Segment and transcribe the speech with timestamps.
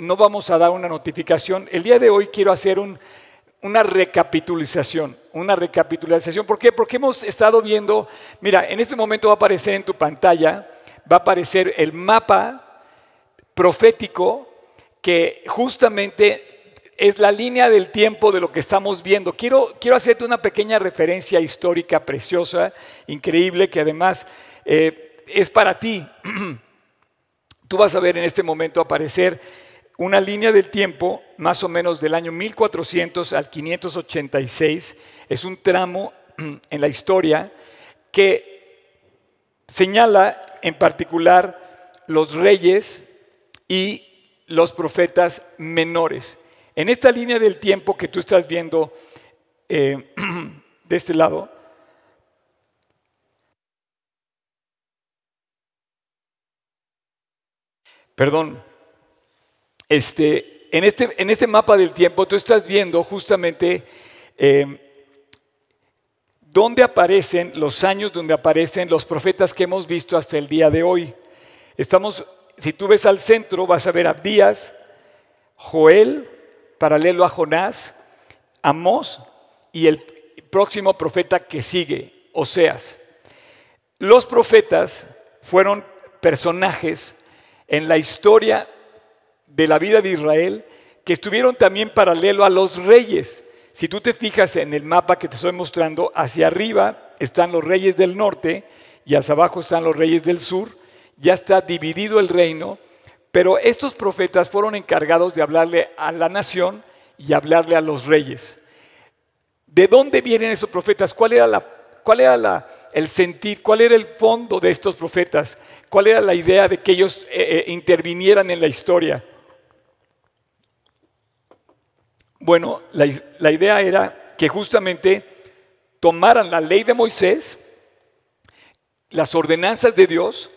[0.00, 1.68] no vamos a dar una notificación.
[1.70, 6.46] El día de hoy quiero hacer una recapitulación, una recapitulación.
[6.46, 6.72] ¿Por qué?
[6.72, 8.08] Porque hemos estado viendo,
[8.40, 10.68] mira, en este momento va a aparecer en tu pantalla,
[11.10, 12.82] va a aparecer el mapa
[13.54, 14.48] profético
[15.00, 19.32] que justamente es la línea del tiempo de lo que estamos viendo.
[19.32, 22.72] Quiero, quiero hacerte una pequeña referencia histórica preciosa,
[23.06, 24.26] increíble, que además
[24.64, 26.06] eh, es para ti.
[27.68, 29.40] Tú vas a ver en este momento aparecer
[29.98, 35.00] una línea del tiempo más o menos del año 1400 al 586.
[35.28, 36.12] Es un tramo
[36.70, 37.52] en la historia
[38.12, 39.02] que
[39.66, 43.26] señala en particular los reyes
[43.66, 44.04] y
[44.46, 46.38] los profetas menores.
[46.76, 48.94] En esta línea del tiempo que tú estás viendo
[49.68, 50.14] eh,
[50.84, 51.52] de este lado,
[58.18, 58.67] Perdón.
[59.88, 63.84] Este, en, este, en este mapa del tiempo tú estás viendo justamente
[64.36, 64.66] eh,
[66.42, 70.82] dónde aparecen los años, donde aparecen los profetas que hemos visto hasta el día de
[70.82, 71.14] hoy.
[71.78, 72.22] Estamos,
[72.58, 74.74] si tú ves al centro, vas a ver a Abdías,
[75.56, 76.28] Joel,
[76.76, 77.94] paralelo a Jonás,
[78.60, 79.22] Amós
[79.72, 80.02] y el
[80.50, 82.98] próximo profeta que sigue, Oseas.
[83.98, 85.82] Los profetas fueron
[86.20, 87.24] personajes
[87.68, 88.68] en la historia
[89.48, 90.64] de la vida de Israel
[91.04, 93.44] que estuvieron también paralelo a los reyes.
[93.72, 97.64] Si tú te fijas en el mapa que te estoy mostrando, hacia arriba están los
[97.64, 98.64] reyes del norte
[99.04, 100.68] y hacia abajo están los reyes del sur.
[101.16, 102.78] Ya está dividido el reino,
[103.32, 106.82] pero estos profetas fueron encargados de hablarle a la nación
[107.16, 108.64] y hablarle a los reyes.
[109.66, 111.14] ¿De dónde vienen esos profetas?
[111.14, 111.66] ¿Cuál era, la,
[112.02, 113.62] cuál era la, el sentir?
[113.62, 115.58] ¿Cuál era el fondo de estos profetas?
[115.88, 119.24] ¿Cuál era la idea de que ellos eh, eh, intervinieran en la historia?
[122.40, 125.24] Bueno, la, idea era que justamente
[126.00, 127.80] tomaran la ley de Moisés,
[129.10, 130.50] las ordenanzas de Dios,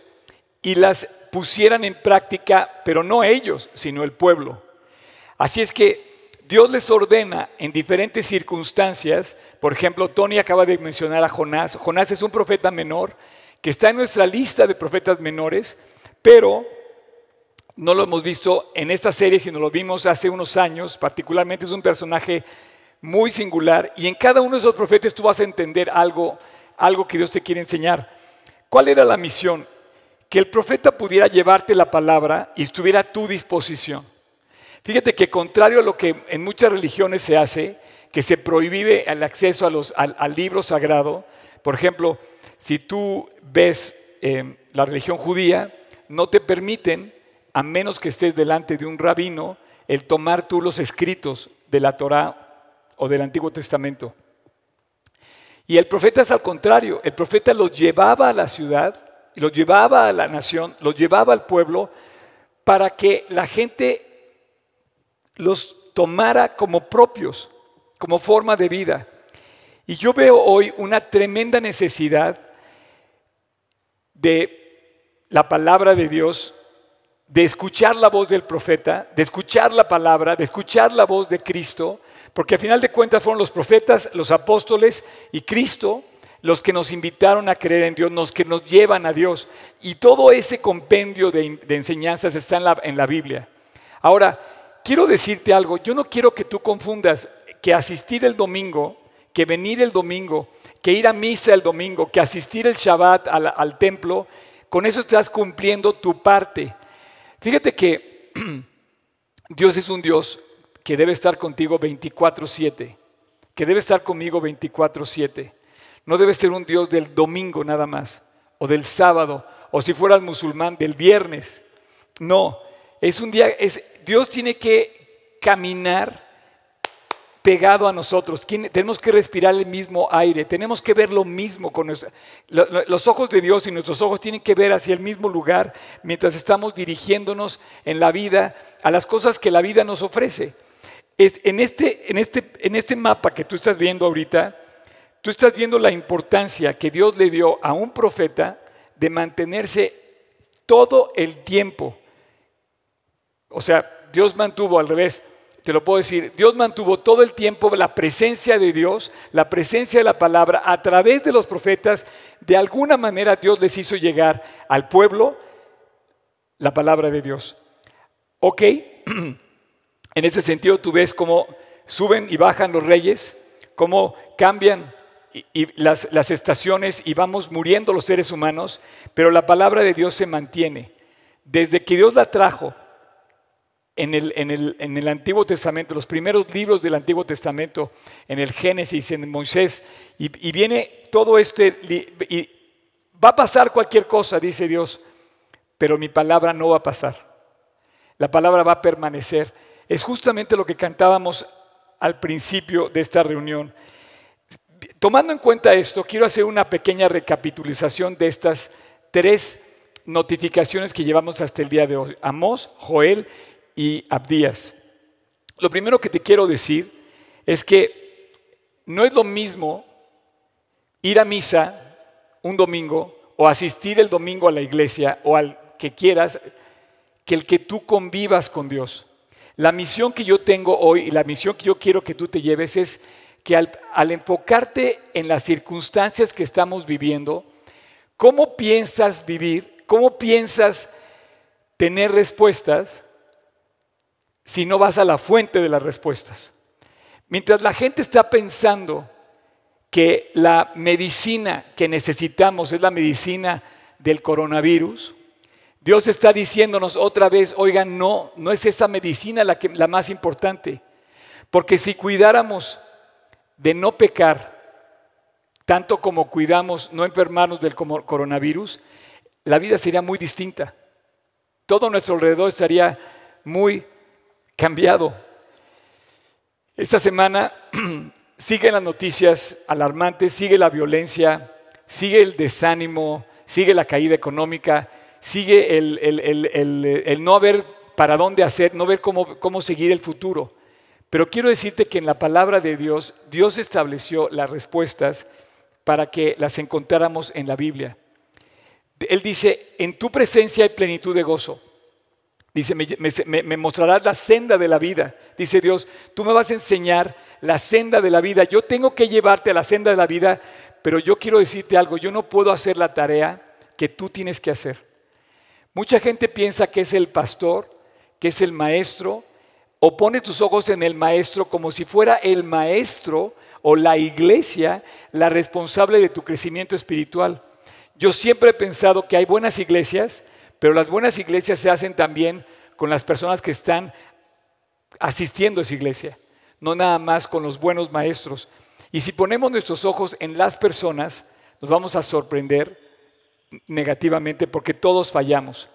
[0.61, 4.61] y las pusieran en práctica, pero no ellos, sino el pueblo.
[5.37, 11.23] Así es que Dios les ordena en diferentes circunstancias, por ejemplo, Tony acaba de mencionar
[11.23, 13.15] a Jonás, Jonás es un profeta menor,
[13.61, 15.79] que está en nuestra lista de profetas menores,
[16.21, 16.65] pero
[17.75, 21.71] no lo hemos visto en esta serie, sino lo vimos hace unos años, particularmente es
[21.71, 22.43] un personaje
[23.01, 26.37] muy singular y en cada uno de esos profetas tú vas a entender algo,
[26.77, 28.13] algo que Dios te quiere enseñar.
[28.69, 29.65] ¿Cuál era la misión?
[30.29, 34.05] Que el profeta pudiera llevarte la palabra y estuviera a tu disposición.
[34.83, 37.77] Fíjate que contrario a lo que en muchas religiones se hace,
[38.11, 41.25] que se prohíbe el acceso a los, al, al libro sagrado,
[41.61, 42.17] por ejemplo,
[42.57, 45.73] si tú ves eh, la religión judía,
[46.07, 47.13] no te permiten,
[47.53, 49.57] a menos que estés delante de un rabino,
[49.87, 54.13] el tomar tú los escritos de la Torá o del Antiguo Testamento.
[55.67, 58.95] Y el profeta es al contrario, el profeta los llevaba a la ciudad,
[59.35, 61.89] los llevaba a la nación, los llevaba al pueblo
[62.63, 64.05] para que la gente
[65.35, 67.49] los tomara como propios,
[67.97, 69.07] como forma de vida.
[69.85, 72.39] Y yo veo hoy una tremenda necesidad
[74.13, 76.60] de la palabra de Dios,
[77.31, 81.39] de escuchar la voz del profeta, de escuchar la palabra, de escuchar la voz de
[81.39, 82.01] Cristo,
[82.33, 86.03] porque al final de cuentas fueron los profetas, los apóstoles y Cristo
[86.41, 89.47] los que nos invitaron a creer en Dios, los que nos llevan a Dios.
[89.81, 93.47] Y todo ese compendio de, enseñanzas está en la, Biblia.
[94.01, 94.39] Ahora,
[94.83, 97.27] quiero decirte algo, yo no quiero que tú confundas
[97.61, 98.97] que asistir el domingo,
[99.33, 100.47] que venir el domingo,
[100.81, 104.25] que ir a misa el domingo, que asistir el Shabbat al, templo,
[104.67, 106.73] con eso estás cumpliendo tu parte.
[107.41, 108.31] Fíjate que
[109.49, 110.39] Dios es un Dios
[110.83, 112.95] que debe estar contigo 24/7,
[113.55, 115.51] que debe estar conmigo 24/7.
[116.05, 118.21] No debe ser un Dios del domingo nada más,
[118.59, 121.63] o del sábado, o si fueras musulmán, del viernes.
[122.19, 122.59] No,
[123.01, 126.30] es un día, es, Dios tiene que caminar
[127.41, 128.45] pegado a nosotros.
[128.45, 133.41] Tenemos que respirar el mismo aire, tenemos que ver lo mismo con los ojos de
[133.41, 135.73] Dios y nuestros ojos tienen que ver hacia el mismo lugar
[136.03, 140.53] mientras estamos dirigiéndonos en la vida a las cosas que la vida nos ofrece.
[141.17, 144.55] en, este, en, este, este mapa que tú estás viendo ahorita,
[145.21, 148.59] tú estás viendo la importancia que Dios le dio a un profeta
[148.95, 149.93] de mantenerse
[150.65, 151.97] todo el tiempo.
[153.49, 155.23] O sea, Dios mantuvo al revés
[155.63, 159.99] te lo puedo decir, Dios mantuvo todo el tiempo la presencia de Dios, la presencia
[159.99, 162.07] de la palabra a través de los profetas.
[162.39, 165.37] De alguna manera Dios les hizo llegar al pueblo
[166.57, 167.57] la palabra de Dios.
[168.39, 168.61] ¿Ok?
[170.15, 171.45] en ese sentido tú ves cómo
[171.85, 173.37] suben y bajan los reyes,
[173.75, 174.91] cómo cambian
[175.75, 178.81] las estaciones y vamos muriendo los seres humanos,
[179.13, 180.91] pero la palabra de Dios se mantiene.
[181.45, 182.73] Desde que Dios la trajo
[183.95, 187.91] en el, en, el, en el, Antiguo Testamento, los primeros libros del Antiguo Testamento,
[188.27, 189.85] en el Génesis, en Moisés,
[190.17, 191.75] y, y, viene todo este,
[192.29, 192.49] y
[193.23, 195.01] va a pasar cualquier cosa, dice Dios,
[195.77, 197.15] pero mi palabra no va a pasar.
[198.17, 199.51] La palabra va a permanecer.
[199.89, 201.45] Es justamente lo que cantábamos
[201.99, 203.73] al principio de esta reunión.
[204.99, 208.71] Tomando en cuenta esto, quiero hacer una pequeña recapitulización de estas
[209.09, 209.71] tres
[210.05, 212.17] notificaciones que llevamos hasta el día de hoy.
[212.21, 213.27] Amós, Joel
[213.75, 214.75] y Abdías.
[215.57, 216.91] Lo primero que te quiero decir
[217.45, 218.31] es que
[218.85, 219.85] no es lo mismo
[221.01, 221.97] ir a misa
[222.41, 226.39] un domingo o asistir el domingo a la iglesia o al que quieras
[227.25, 229.05] que el que tú convivas con Dios.
[229.55, 232.41] La misión que yo tengo hoy y la misión que yo quiero que tú te
[232.41, 233.01] lleves es
[233.43, 237.45] que al, al enfocarte en las circunstancias que estamos viviendo,
[238.17, 239.83] ¿cómo piensas vivir?
[239.85, 240.93] ¿Cómo piensas
[241.77, 243.03] tener respuestas
[244.51, 246.51] si no vas a la fuente de las respuestas?
[247.29, 249.09] Mientras la gente está pensando
[249.89, 253.63] que la medicina que necesitamos es la medicina
[253.97, 255.13] del coronavirus,
[255.79, 260.09] Dios está diciéndonos otra vez, oigan, no, no es esa medicina la, que, la más
[260.09, 260.81] importante,
[261.49, 262.77] porque si cuidáramos
[263.55, 264.59] de no pecar,
[265.63, 268.81] tanto como cuidamos no enfermarnos del coronavirus,
[269.45, 270.75] la vida sería muy distinta.
[271.65, 272.99] Todo nuestro alrededor estaría
[273.45, 273.85] muy
[274.55, 275.15] cambiado.
[276.75, 277.51] Esta semana
[278.37, 281.51] siguen las noticias alarmantes, sigue la violencia,
[281.85, 284.89] sigue el desánimo, sigue la caída económica,
[285.19, 287.63] sigue el, no ver
[287.95, 290.53] para dónde hacer, no ver cómo, cómo seguir el futuro.
[291.09, 295.33] Pero quiero decirte que en la palabra de Dios, Dios estableció las respuestas
[295.83, 297.97] para que las encontráramos en la Biblia.
[299.09, 301.61] Él dice, en tu presencia hay plenitud de gozo.
[302.53, 305.15] Dice, me, me, mostrarás la senda de la vida.
[305.37, 308.43] Dice Dios, tú me vas a enseñar la senda de la vida.
[308.43, 310.41] Yo tengo que llevarte a la senda de la vida,
[310.81, 313.41] pero yo quiero decirte algo, yo no puedo hacer la tarea
[313.77, 314.77] que tú tienes que hacer.
[315.73, 317.69] Mucha gente piensa que es el pastor,
[318.19, 319.23] que es el maestro,
[319.79, 324.83] o pone tus ojos en el maestro como si fuera el maestro o la iglesia
[325.11, 327.41] la responsable de tu crecimiento espiritual.
[327.95, 330.25] Yo siempre he pensado que hay buenas iglesias,
[330.61, 333.91] pero las buenas iglesias se hacen también con las personas que están
[334.99, 336.15] asistiendo a esa iglesia,
[336.59, 338.47] no nada más con los buenos maestros.
[338.91, 342.79] Y si ponemos nuestros ojos en las personas, nos vamos a sorprender
[343.65, 345.67] negativamente porque todos fallamos.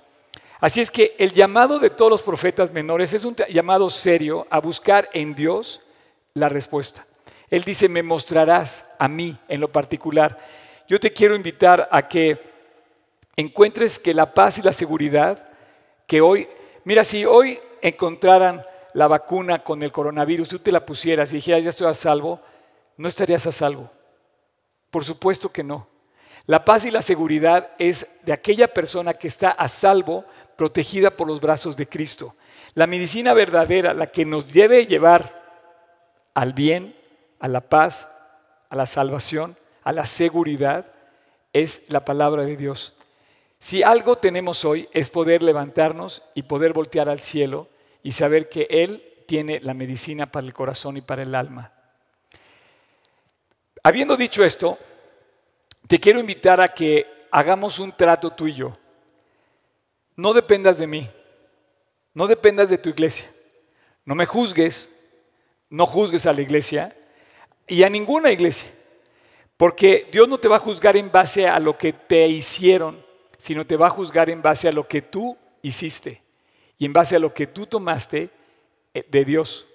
[0.60, 4.60] Así es que el llamado de todos los profetas menores es un llamado serio a
[4.60, 5.80] buscar en Dios
[6.32, 7.04] la respuesta.
[7.50, 10.38] Él dice, me mostrarás a mí en lo particular.
[10.86, 12.55] Yo te quiero invitar a que
[13.36, 15.46] encuentres que la paz y la seguridad
[16.06, 16.48] que hoy,
[16.84, 21.62] mira, si hoy encontraran la vacuna con el coronavirus, tú te la pusieras y dijeras,
[21.62, 22.40] ya estoy a salvo,
[22.96, 23.90] no estarías a salvo.
[24.90, 25.86] Por supuesto que no.
[26.46, 30.24] La paz y la seguridad es de aquella persona que está a salvo,
[30.56, 32.34] protegida por los brazos de Cristo.
[32.74, 35.44] La medicina verdadera, la que nos debe llevar
[36.34, 36.96] al bien,
[37.40, 38.16] a la paz,
[38.70, 40.86] a la salvación, a la seguridad,
[41.52, 42.95] es la palabra de Dios.
[43.66, 47.66] Si algo tenemos hoy es poder levantarnos y poder voltear al cielo
[48.00, 51.72] y saber que Él tiene la medicina para el corazón y para el alma.
[53.82, 54.78] Habiendo dicho esto,
[55.88, 58.78] te quiero invitar a que hagamos un trato tú y yo.
[60.14, 61.10] No dependas de mí,
[62.14, 63.28] no dependas de tu iglesia,
[64.04, 64.90] no me juzgues,
[65.70, 66.94] no juzgues a la iglesia
[67.66, 68.70] y a ninguna iglesia,
[69.56, 73.04] porque Dios no te va a juzgar en base a lo que te hicieron,
[73.38, 76.20] sino te va a juzgar en base a lo que tú hiciste
[76.78, 78.30] y en base a lo que tú tomaste
[78.94, 79.66] eh, de Dios.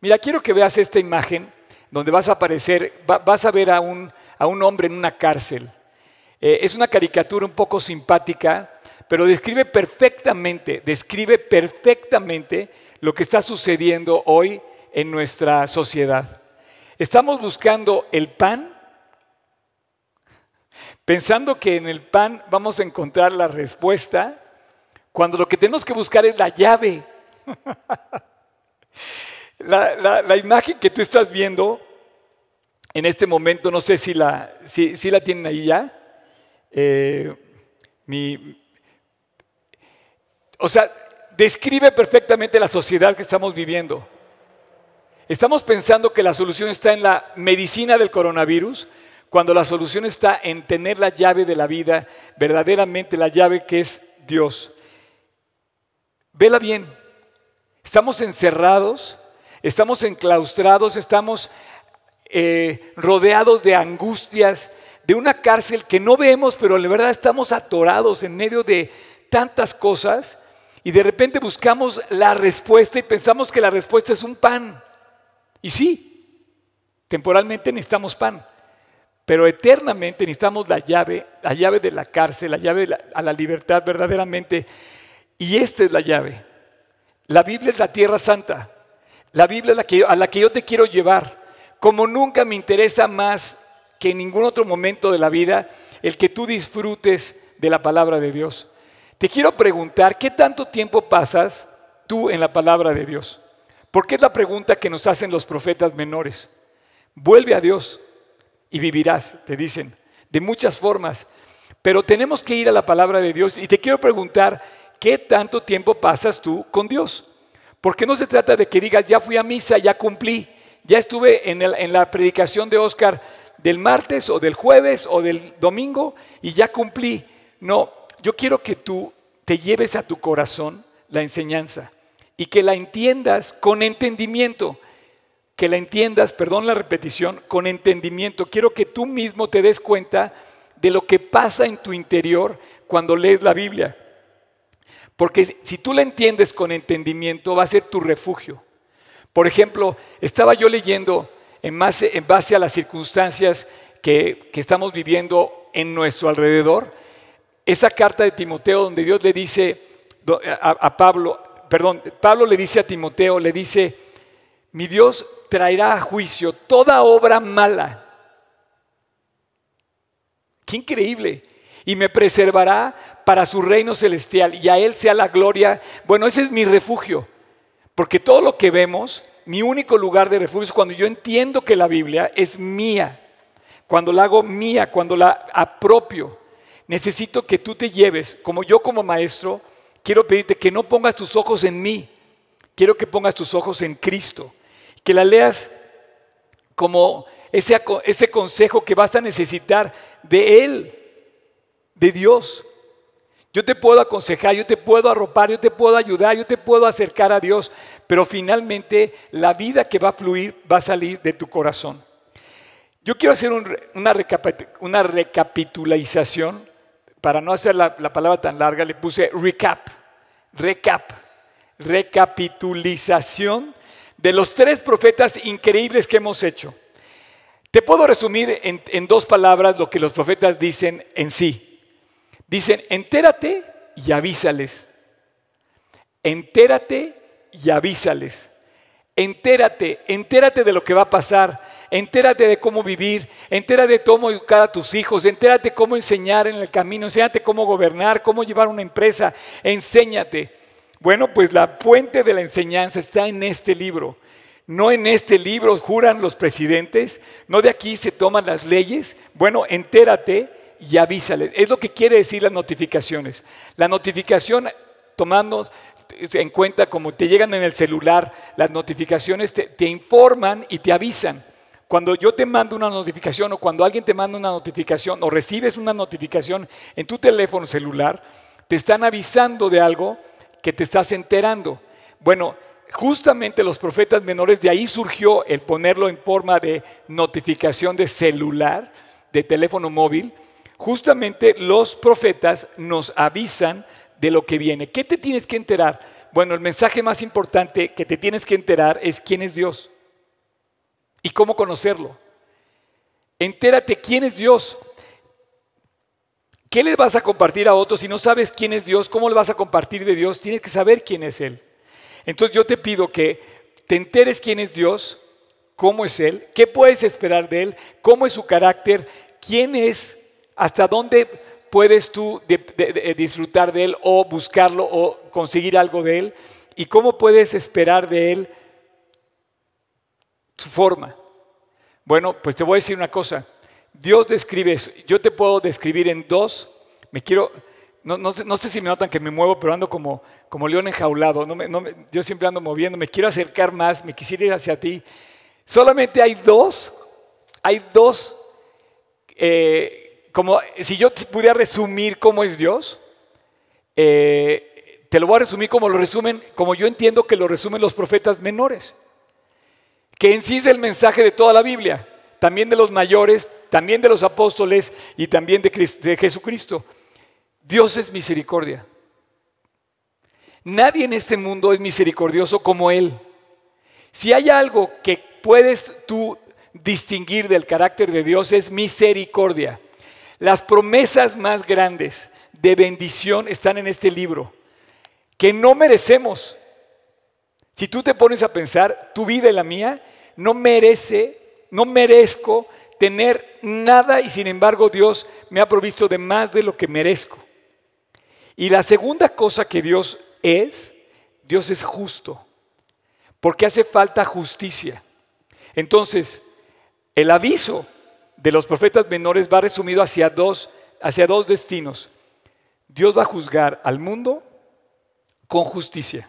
[0.00, 1.50] Mira, quiero que veas esta imagen
[1.90, 5.68] donde vas a aparecer, vas a ver a un, a un hombre en una cárcel.
[6.40, 12.68] Eh, es una caricatura un poco simpática, pero describe perfectamente, describe perfectamente
[13.00, 14.60] lo que está sucediendo hoy
[14.92, 16.42] en nuestra sociedad.
[16.98, 18.73] Estamos buscando el pan
[21.04, 24.40] pensando que en el pan vamos a encontrar la respuesta,
[25.12, 27.02] cuando lo que tenemos que buscar es la llave.
[29.58, 31.80] la, imagen que tú estás viendo
[32.92, 35.92] en este momento, no sé si la, si, la tienen ahí ya.
[36.70, 37.34] Eh,
[40.58, 40.90] o sea,
[41.36, 44.06] describe perfectamente la sociedad que estamos viviendo.
[45.28, 48.86] Estamos pensando que la solución está en la medicina del coronavirus,
[49.34, 53.80] cuando la solución está en tener la llave de la vida, verdaderamente la llave que
[53.80, 54.74] es Dios.
[56.32, 56.86] Vela bien,
[57.82, 59.18] estamos encerrados,
[59.60, 61.50] estamos enclaustrados, estamos
[62.26, 68.22] eh, rodeados de angustias, de una cárcel que no vemos, pero la verdad estamos atorados
[68.22, 68.88] en medio de
[69.30, 70.44] tantas cosas
[70.84, 74.80] y de repente buscamos la respuesta y pensamos que la respuesta es un pan.
[75.60, 76.46] Y sí,
[77.08, 78.46] temporalmente necesitamos pan,
[79.24, 83.82] pero eternamente necesitamos la llave, la llave de la cárcel, la llave a la libertad
[83.84, 84.66] verdaderamente.
[85.38, 86.44] Y esta es la llave.
[87.26, 88.70] La Biblia es la tierra santa.
[89.32, 91.42] La Biblia es la a la que yo te quiero llevar.
[91.80, 93.60] Como nunca me interesa más
[93.98, 95.70] que en ningún otro momento de la vida
[96.02, 98.68] el que tú disfrutes de la palabra de Dios.
[99.16, 103.40] Te quiero preguntar, ¿qué tanto tiempo pasas tú en la palabra de Dios?
[103.90, 106.50] Porque es la pregunta que nos hacen los profetas menores.
[107.14, 108.00] Vuelve a Dios
[108.74, 109.94] y vivirás, te dicen,
[110.30, 111.28] de muchas formas.
[111.80, 114.60] Pero tenemos que ir a la palabra de Dios y te quiero preguntar,
[114.98, 117.24] ¿qué tanto tiempo pasas tú con Dios?
[117.80, 120.48] Porque no se trata de que digas, ya fui a misa, ya cumplí,
[120.82, 123.22] ya estuve en, la predicación de Oscar
[123.58, 127.24] del martes o del jueves o del domingo y ya cumplí.
[127.60, 129.12] No, yo quiero que tú
[129.44, 131.92] te lleves a tu corazón la enseñanza
[132.36, 134.80] y que la entiendas con entendimiento.
[135.56, 138.46] Que la entiendas, perdón la repetición, con entendimiento.
[138.46, 140.34] Quiero que tú mismo te des cuenta
[140.76, 143.96] de lo que pasa en tu interior cuando lees la Biblia.
[145.16, 148.62] Porque si tú la entiendes con entendimiento, va a ser tu refugio.
[149.32, 151.28] Por ejemplo, estaba yo leyendo
[151.62, 153.68] en base, a las circunstancias
[154.02, 156.92] que, estamos viviendo en nuestro alrededor,
[157.64, 159.80] esa carta de Timoteo donde Dios le dice
[160.60, 163.96] a, Pablo, perdón, Pablo le dice a Timoteo, le dice,
[164.72, 168.04] mi Dios traerá a juicio toda obra mala.
[170.66, 171.44] Qué increíble.
[171.84, 175.80] Y me preservará para su reino celestial y a Él sea la gloria.
[176.06, 177.28] Bueno, ese es mi refugio.
[177.94, 181.76] Porque todo lo que vemos, mi único lugar de refugio es cuando yo entiendo que
[181.76, 183.16] la Biblia es mía.
[183.86, 186.36] Cuando la hago mía, cuando la apropio
[186.88, 189.60] necesito que tú te lleves, como yo como maestro,
[190.02, 192.08] quiero pedirte que no pongas tus ojos en mí,
[192.74, 194.52] quiero que pongas tus ojos en Cristo,
[195.04, 195.70] que la leas
[196.74, 199.92] como ese, ese consejo que vas a necesitar
[200.22, 200.92] de Él,
[201.94, 202.64] de Dios.
[203.52, 206.86] Yo te puedo aconsejar, yo te puedo arropar, yo te puedo ayudar, yo te puedo
[206.86, 207.70] acercar a Dios,
[208.08, 212.02] pero finalmente la vida que va a fluir va a salir de tu corazón.
[213.04, 214.12] Yo quiero hacer una,
[214.80, 216.74] una recapitulación
[217.20, 219.88] para no hacer la, palabra tan larga, le puse recap,
[220.52, 221.10] recap,
[221.78, 223.74] recapitulización
[224.16, 226.74] de los tres profetas increíbles que hemos hecho.
[227.70, 231.80] Te puedo resumir en, dos palabras lo que los profetas dicen en sí.
[232.46, 233.64] Dicen, entérate
[233.96, 235.00] y avísales.
[236.22, 237.14] Entérate
[237.52, 238.50] y avísales.
[239.16, 244.28] Entérate, entérate de lo que va a pasar entérate de cómo vivir, entérate de cómo
[244.28, 248.66] educar a tus hijos, entérate cómo enseñar en el camino, enséñate cómo gobernar, cómo llevar
[248.66, 250.63] una empresa, enséñate.
[251.04, 254.16] Bueno, pues la fuente de la enseñanza está en este libro.
[254.66, 259.18] No en este libro juran los presidentes, no de aquí se toman las leyes.
[259.34, 260.48] Bueno, entérate
[260.80, 261.52] y avísale.
[261.54, 263.44] Es lo que quiere decir las notificaciones.
[263.76, 264.66] La notificación,
[265.14, 265.68] tomando
[266.18, 270.90] en cuenta como te llegan en el celular, las notificaciones te, te informan y te
[270.90, 271.44] avisan.
[271.86, 275.76] Cuando yo te mando una notificación o cuando alguien te manda una notificación o recibes
[275.76, 278.22] una notificación en tu teléfono celular,
[278.68, 280.16] te están avisando de algo
[280.64, 281.78] que te estás enterando.
[282.20, 282.56] Bueno,
[282.90, 288.90] justamente los profetas menores, de ahí surgió el ponerlo en forma de notificación de celular,
[289.30, 290.32] de teléfono móvil.
[290.78, 293.84] Justamente los profetas nos avisan
[294.18, 294.90] de lo que viene.
[294.90, 296.00] ¿Qué te tienes que enterar?
[296.32, 299.90] Bueno, el mensaje más importante que te tienes que enterar es quién es Dios
[301.20, 302.16] y cómo conocerlo.
[303.38, 304.78] Entérate quién es Dios.
[306.74, 309.08] ¿Qué les vas a compartir a otros si no sabes quién es Dios?
[309.08, 310.40] ¿Cómo le vas a compartir de Dios?
[310.40, 311.56] Tienes que saber quién es Él.
[312.26, 313.40] Entonces yo te pido que
[313.86, 315.20] te enteres quién es Dios,
[315.76, 319.08] cómo es Él, qué puedes esperar de Él, cómo es su carácter,
[319.40, 321.26] quién es, hasta dónde
[321.70, 322.42] puedes tú
[323.16, 326.34] disfrutar de Él o buscarlo o conseguir algo de Él
[326.74, 328.48] y cómo puedes esperar de Él
[330.58, 331.14] su forma.
[332.04, 333.46] Bueno, pues te voy a decir una cosa.
[333.94, 334.90] Dios describe eso.
[335.06, 336.68] Yo te puedo describir en dos.
[337.10, 337.50] Me quiero,
[338.02, 341.46] no, sé, si me notan que me muevo, pero ando como, como león enjaulado.
[342.12, 345.02] yo siempre ando moviendo, me quiero acercar más, me quisiera ir hacia ti.
[345.64, 346.92] Solamente hay dos,
[347.62, 348.36] hay dos,
[349.36, 352.98] eh, como si yo pudiera resumir cómo es Dios,
[353.96, 357.80] eh, te lo voy a resumir como lo resumen, como yo entiendo que lo resumen
[357.80, 358.94] los profetas menores,
[360.18, 362.06] que en sí es el mensaje de toda la Biblia,
[362.40, 365.68] también de los mayores, también de los apóstoles y también de,
[366.00, 366.84] de Jesucristo.
[367.60, 368.86] Dios es misericordia.
[370.62, 373.12] Nadie en este mundo es misericordioso como Él.
[374.12, 376.38] Si hay algo que puedes tú
[376.72, 379.80] distinguir del carácter de Dios es misericordia.
[380.38, 384.52] Las promesas más grandes de bendición están en este libro,
[385.36, 386.54] que no merecemos.
[387.74, 390.00] Si tú te pones a pensar, tu vida y la mía
[390.36, 391.36] no merece,
[391.72, 396.76] no merezco tener nada y sin embargo Dios me ha provisto de más de lo
[396.76, 397.38] que merezco.
[398.56, 400.94] Y la segunda cosa que Dios es,
[401.42, 402.44] Dios es justo,
[403.40, 405.02] porque hace falta justicia.
[405.74, 406.42] Entonces,
[407.14, 407.86] el aviso
[408.36, 410.70] de los profetas menores va resumido hacia dos,
[411.00, 412.10] hacia dos destinos.
[412.88, 414.42] Dios va a juzgar al mundo
[415.48, 416.28] con justicia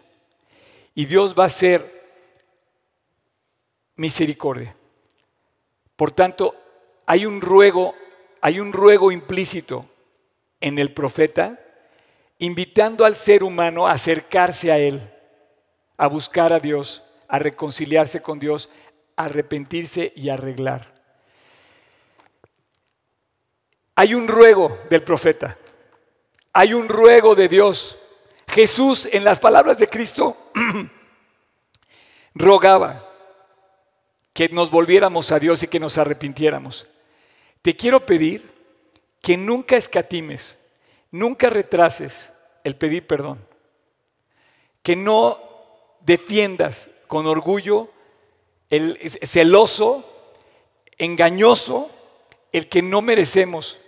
[0.96, 1.84] y Dios va a ser
[3.96, 4.76] misericordia.
[5.96, 6.56] Por tanto,
[7.06, 7.96] hay un ruego,
[8.42, 9.86] hay un ruego implícito
[10.60, 11.60] en el profeta
[12.40, 15.02] invitando al ser humano a acercarse a Él,
[15.98, 18.70] a buscar a Dios, a reconciliarse con Dios,
[19.16, 20.94] a arrepentirse y arreglar.
[23.96, 25.58] Hay un ruego del profeta,
[26.52, 27.98] hay un ruego de Dios.
[28.48, 30.36] Jesús, en las palabras de Cristo,
[32.36, 33.15] rogaba
[34.36, 36.86] que nos volviéramos a Dios y que nos arrepintiéramos.
[37.64, 38.48] Te quiero pedir
[39.24, 40.60] que nunca escatimes
[41.16, 42.34] Nunca retrases
[42.66, 43.40] el pedir perdón.
[44.84, 45.40] Que no
[46.02, 47.90] defiendas con orgullo
[48.70, 50.04] el celoso,
[50.98, 51.90] engañoso,
[52.52, 53.80] el que no merecemos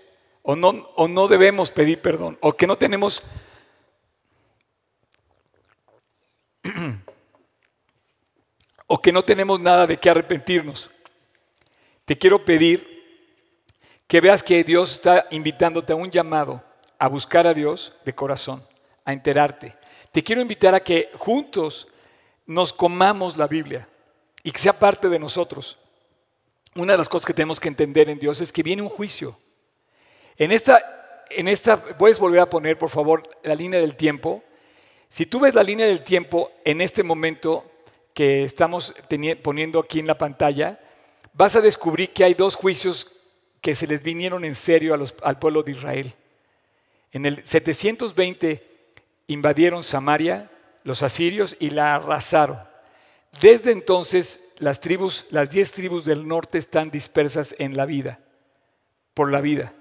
[0.42, 3.24] o no, o no debemos pedir perdón, o que no tenemos
[8.88, 10.90] o que no tenemos nada de qué arrepentirnos.
[12.06, 12.98] Te quiero pedir
[14.08, 16.64] que veas que Dios está invitándote a un llamado
[16.98, 18.66] a buscar a Dios de corazón,
[19.06, 19.76] a enterarte.
[20.12, 21.90] Te quiero invitar a que juntos
[22.46, 23.88] nos comamos la Biblia
[24.42, 25.78] y que sea parte de nosotros.
[26.76, 29.38] Una de las cosas que tenemos que entender en Dios es que viene un juicio.
[30.38, 34.44] En esta, en esta, puedes volver a poner, por favor, la línea del tiempo.
[35.10, 37.70] Si tú ves la línea del tiempo en este momento
[38.18, 38.96] que estamos
[39.44, 40.80] poniendo aquí en la pantalla,
[41.34, 43.12] vas a descubrir que hay dos juicios
[43.62, 46.16] que se les vinieron en serio al pueblo de Israel.
[47.12, 48.96] En el 720
[49.28, 50.50] invadieron Samaria
[50.84, 52.58] los asirios y la arrasaron.
[53.40, 58.20] Desde entonces las tribus, las diez tribus del norte están dispersas en la vida,
[59.14, 59.74] por la vida.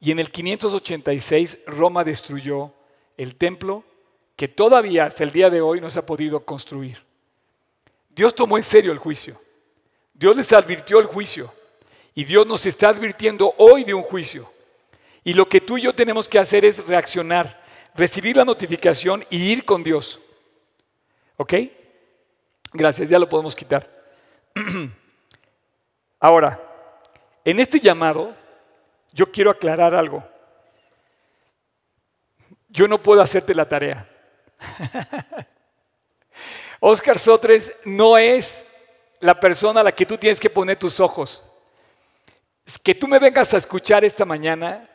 [0.00, 2.72] Y en el 586 Roma destruyó
[3.18, 3.84] el templo
[4.36, 7.06] que todavía hasta el día de hoy no se ha podido construir.
[8.18, 9.40] Dios tomó en serio el juicio.
[10.12, 11.48] Dios les advirtió el juicio.
[12.16, 14.44] Y Dios nos está advirtiendo hoy de un juicio.
[15.22, 17.62] Y lo que tú y yo tenemos que hacer es reaccionar,
[17.94, 20.18] recibir la notificación y ir con Dios.
[21.36, 21.54] ¿Ok?
[22.72, 23.88] Gracias, ya lo podemos quitar.
[26.18, 26.60] Ahora,
[27.44, 28.34] en este llamado,
[29.12, 30.28] yo quiero aclarar algo.
[32.68, 34.10] Yo no puedo hacerte la tarea.
[36.80, 38.66] Oscar Sotres no es
[39.20, 41.42] la persona a la que tú tienes que poner tus ojos.
[42.82, 44.88] Que tú me vengas a escuchar esta mañana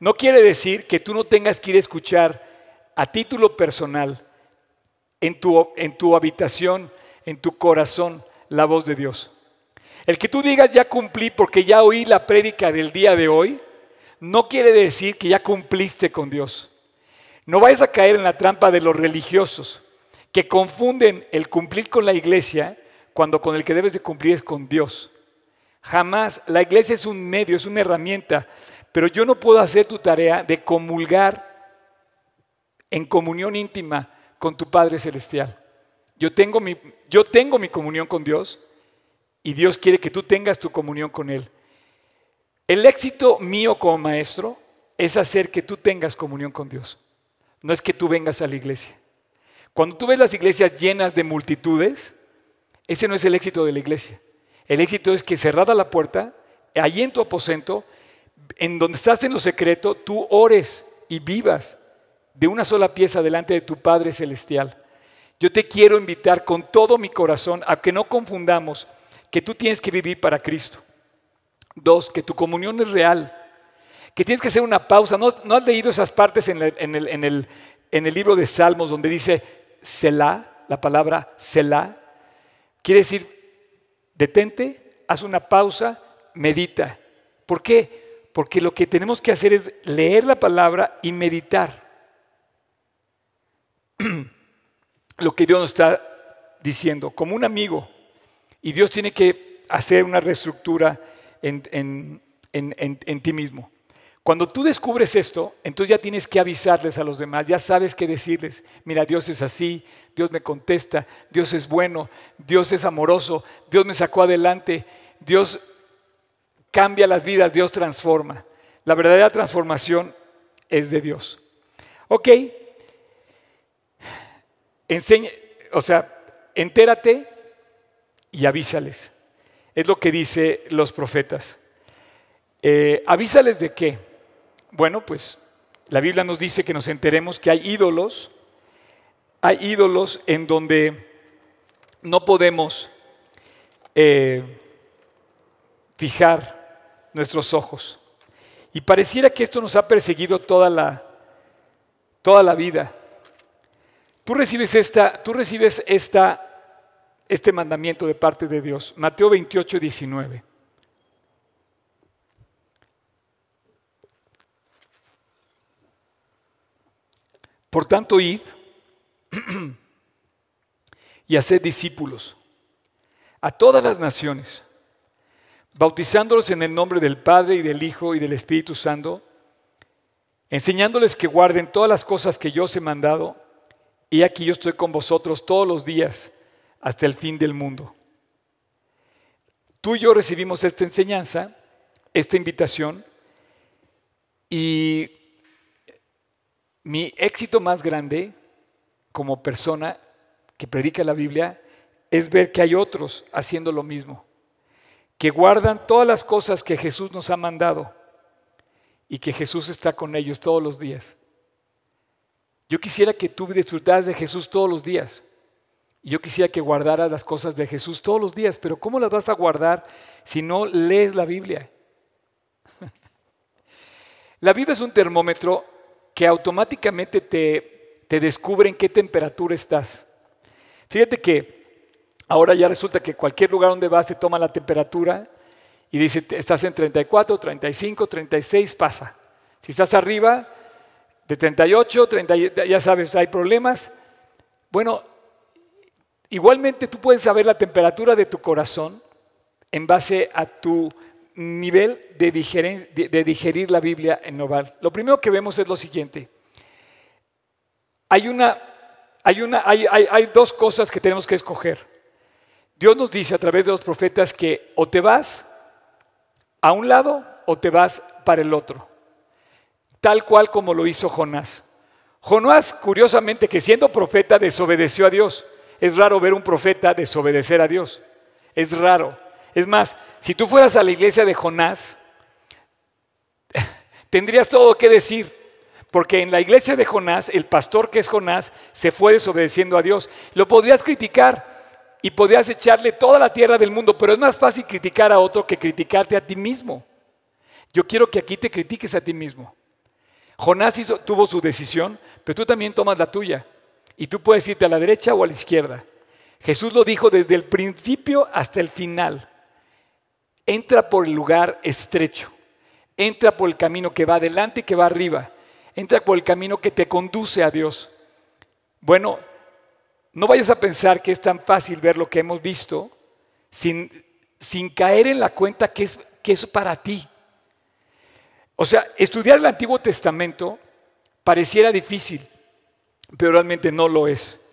[0.00, 2.42] no quiere decir que tú no tengas que ir a escuchar
[2.96, 4.18] a título personal
[5.20, 6.90] en tu, en tu habitación,
[7.26, 9.30] en tu corazón, la voz de Dios.
[10.06, 13.60] El que tú digas ya cumplí porque ya oí la prédica del día de hoy,
[14.20, 16.70] no quiere decir que ya cumpliste con Dios.
[17.44, 19.82] No vayas a caer en la trampa de los religiosos
[20.32, 22.76] que confunden el cumplir con la iglesia
[23.12, 25.10] cuando con el que debes de cumplir es con Dios.
[25.82, 28.46] Jamás, la iglesia es un medio, es una herramienta
[28.92, 31.48] pero yo no puedo hacer tu tarea de comulgar
[32.90, 35.56] en comunión íntima con tu Padre Celestial.
[36.16, 36.76] Yo tengo mi,
[37.08, 38.58] yo tengo mi comunión con Dios
[39.42, 41.48] y Dios quiere que tú tengas tu comunión con Él.
[42.66, 44.56] El éxito mío como maestro
[44.98, 46.98] es hacer que tú tengas comunión con Dios.
[47.62, 48.94] No es que tú vengas a la iglesia.
[49.72, 52.26] Cuando tú ves las iglesias llenas de multitudes,
[52.86, 54.18] ese no es el éxito de la iglesia.
[54.66, 56.34] El éxito es que cerrada la puerta,
[56.74, 57.84] allí en tu aposento,
[58.56, 61.78] en donde estás en lo secreto, tú ores y vivas
[62.34, 64.76] de una sola pieza delante de tu Padre Celestial.
[65.38, 68.86] Yo te quiero invitar con todo mi corazón a que no confundamos
[69.30, 70.78] que tú tienes que vivir para Cristo.
[71.74, 73.34] Dos, que tu comunión es real,
[74.14, 75.16] que tienes que hacer una pausa.
[75.16, 79.42] ¿No, has leído esas partes en el, libro de Salmos donde dice
[79.82, 81.96] Selah, la palabra Selah?
[82.82, 83.26] Quiere decir,
[84.14, 86.02] detente, haz una pausa,
[86.34, 86.98] medita.
[87.46, 88.28] ¿Por qué?
[88.32, 91.88] Porque lo que tenemos que hacer es leer la palabra y meditar.
[95.18, 96.00] lo que Dios nos está
[96.62, 97.88] diciendo, como un amigo.
[98.62, 101.00] Y Dios tiene que hacer una reestructura
[101.42, 102.20] en,
[103.22, 103.70] ti mismo.
[104.22, 108.06] Cuando tú descubres esto, entonces ya tienes que avisarles a los demás, ya sabes qué
[108.06, 108.64] decirles.
[108.84, 113.94] Mira, Dios es así, Dios me contesta, Dios es bueno, Dios es amoroso, Dios me
[113.94, 114.84] sacó adelante,
[115.20, 115.60] Dios
[116.70, 118.44] cambia las vidas, Dios transforma.
[118.84, 120.14] La verdadera transformación
[120.68, 121.40] es de Dios.
[122.08, 122.28] Ok,
[124.90, 125.30] Enseña,
[125.70, 126.20] o sea,
[126.52, 127.24] entérate
[128.32, 129.22] y avísales.
[129.72, 131.58] Es lo que dice los profetas.
[132.60, 134.09] Eh, ¿Avísales de qué?
[134.72, 135.38] Bueno, pues
[135.88, 138.30] la Biblia nos dice que nos enteremos que hay ídolos,
[139.40, 141.08] hay ídolos en donde
[142.02, 142.88] no podemos
[143.94, 144.44] eh,
[145.96, 147.98] fijar nuestros ojos.
[148.72, 151.02] Y pareciera que esto nos ha perseguido toda la,
[152.22, 152.94] toda la vida.
[154.22, 156.40] Tú recibes, esta, tú recibes esta,
[157.28, 158.94] este mandamiento de parte de Dios.
[158.96, 160.49] Mateo 28, 19.
[167.70, 168.40] Por tanto, id
[171.28, 172.36] y haced discípulos
[173.40, 174.64] a todas las naciones,
[175.74, 179.22] bautizándolos en el nombre del Padre y del Hijo y del Espíritu Santo,
[180.50, 183.36] enseñándoles que guarden todas las cosas que yo os he mandado
[184.10, 186.32] y aquí yo estoy con vosotros todos los días
[186.80, 187.94] hasta el fin del mundo.
[189.80, 191.56] Tú y yo recibimos esta enseñanza,
[192.12, 193.04] esta invitación,
[194.50, 195.19] y
[196.90, 198.32] mi éxito más grande
[199.12, 199.96] como persona
[200.56, 201.62] que predica la Biblia
[202.10, 204.24] es ver que hay otros haciendo lo mismo,
[205.16, 207.94] que guardan todas las cosas que Jesús nos ha mandado
[209.08, 211.16] y que Jesús está con ellos todos los días.
[212.68, 215.22] Yo quisiera que tú disfrutaras de Jesús todos los días.
[216.02, 219.10] Y yo quisiera que guardaras las cosas de Jesús todos los días, pero ¿cómo las
[219.10, 219.86] vas a guardar
[220.24, 221.70] si no lees la Biblia?
[224.40, 225.69] la Biblia es un termómetro
[226.20, 230.06] que automáticamente te, te descubre qué temperatura estás.
[230.86, 231.96] Fíjate que
[232.28, 235.26] ahora ya resulta que cualquier lugar donde vas te toma la temperatura
[235.90, 239.16] y dice, estás en 34, 35, 36, pasa.
[239.62, 240.46] Si estás arriba,
[241.26, 244.00] de 38, 30, ya sabes, hay problemas.
[244.70, 245.02] Bueno,
[246.28, 249.02] igualmente tú puedes saber la temperatura de tu corazón
[249.72, 250.92] en base a tu
[251.40, 252.30] nivel de
[253.24, 254.76] digerir, la Biblia en Noval.
[254.80, 256.28] Lo primero que vemos es lo siguiente.
[258.08, 258.58] Hay, una,
[259.22, 261.78] hay, una, hay, hay dos cosas que tenemos que escoger.
[262.76, 265.54] Dios nos dice a través de los profetas que o te vas
[266.60, 268.90] a un lado o te vas para el otro
[270.00, 271.64] tal cual como lo hizo Jonás.
[272.20, 275.44] Jonás, curiosamente, que siendo profeta desobedeció a Dios.
[275.80, 278.02] Es raro ver un profeta desobedecer a Dios.
[278.54, 279.18] Es raro.
[279.54, 281.98] Es más, si tú fueras a la iglesia de Jonás,
[284.10, 285.40] tendrías todo que decir.
[285.90, 289.82] Porque en la iglesia de Jonás, el pastor que es Jonás, se fue desobedeciendo a
[289.82, 290.08] Dios.
[290.34, 294.64] Lo podrías criticar y podrías echarle toda la tierra del mundo, pero es más fácil
[294.64, 296.84] criticar a otro que criticarte a ti mismo.
[297.72, 299.54] Yo quiero que aquí te critiques a ti mismo.
[300.36, 303.44] Jonás tuvo su decisión, pero tú también tomas la tuya.
[303.96, 305.84] Y tú puedes irte a la derecha o a la izquierda.
[306.40, 309.28] Jesús lo dijo desde el principio hasta el final.
[310.50, 312.28] Entra por el lugar estrecho.
[312.96, 315.30] Entra por el camino que va adelante y que va arriba.
[315.76, 317.88] Entra por el camino que te conduce a Dios.
[318.80, 319.20] Bueno,
[320.12, 322.90] no vayas a pensar que es tan fácil ver lo que hemos visto
[323.48, 324.04] sin,
[324.40, 327.06] sin caer en la cuenta que es, que es para ti.
[328.56, 330.58] O sea, estudiar el Antiguo Testamento
[331.22, 332.20] pareciera difícil,
[333.16, 334.46] pero realmente no lo es.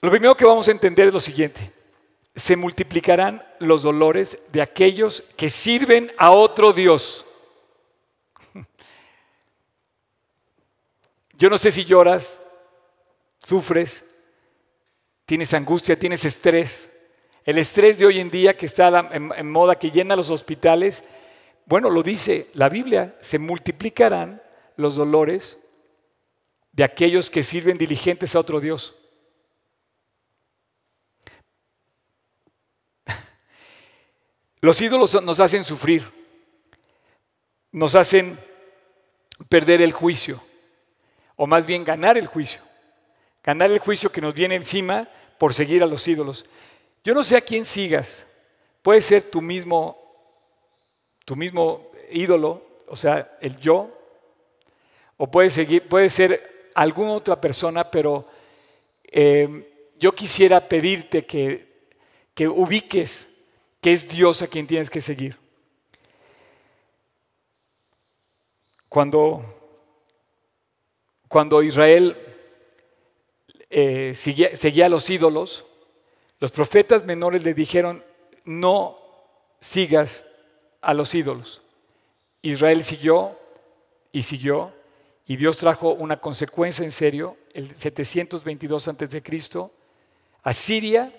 [0.00, 1.81] Lo primero que vamos a entender es lo siguiente.
[2.34, 7.26] Se multiplicarán los dolores de aquellos que sirven a otro Dios.
[11.34, 12.40] Yo no sé si lloras,
[13.38, 14.24] sufres,
[15.26, 17.08] tienes angustia, tienes estrés.
[17.44, 21.04] El estrés de hoy en día que está en, moda, que llena los hospitales,
[21.66, 24.40] bueno, lo dice la Biblia, se multiplicarán
[24.76, 25.58] los dolores
[26.72, 28.94] de aquellos que sirven diligentes a otro Dios.
[34.62, 36.08] Los ídolos nos hacen sufrir,
[37.72, 38.38] nos hacen
[39.48, 40.40] perder el juicio,
[41.34, 42.60] o más bien ganar el juicio,
[43.42, 46.46] ganar el juicio que nos viene encima por seguir a los ídolos.
[47.02, 48.24] Yo no sé a quién sigas,
[48.82, 49.98] puede ser tu mismo,
[51.24, 53.90] tu mismo ídolo, o sea, el yo,
[55.16, 55.50] o puede,
[56.08, 58.28] ser alguna otra persona, pero
[59.02, 61.88] eh, yo quisiera pedirte que,
[62.32, 63.31] que ubiques
[63.82, 65.36] que es Dios a quien tienes que seguir.
[68.88, 69.44] Cuando,
[71.26, 72.16] cuando Israel
[73.68, 75.64] eh, seguía, a los ídolos,
[76.38, 78.04] los profetas menores le dijeron,
[78.44, 78.98] no
[79.58, 80.26] sigas
[80.80, 81.60] a los ídolos.
[82.40, 83.36] Israel siguió
[84.12, 84.72] y siguió
[85.26, 89.22] y Dios trajo una consecuencia en serio, el 722 a.C.,
[90.44, 91.12] a Siria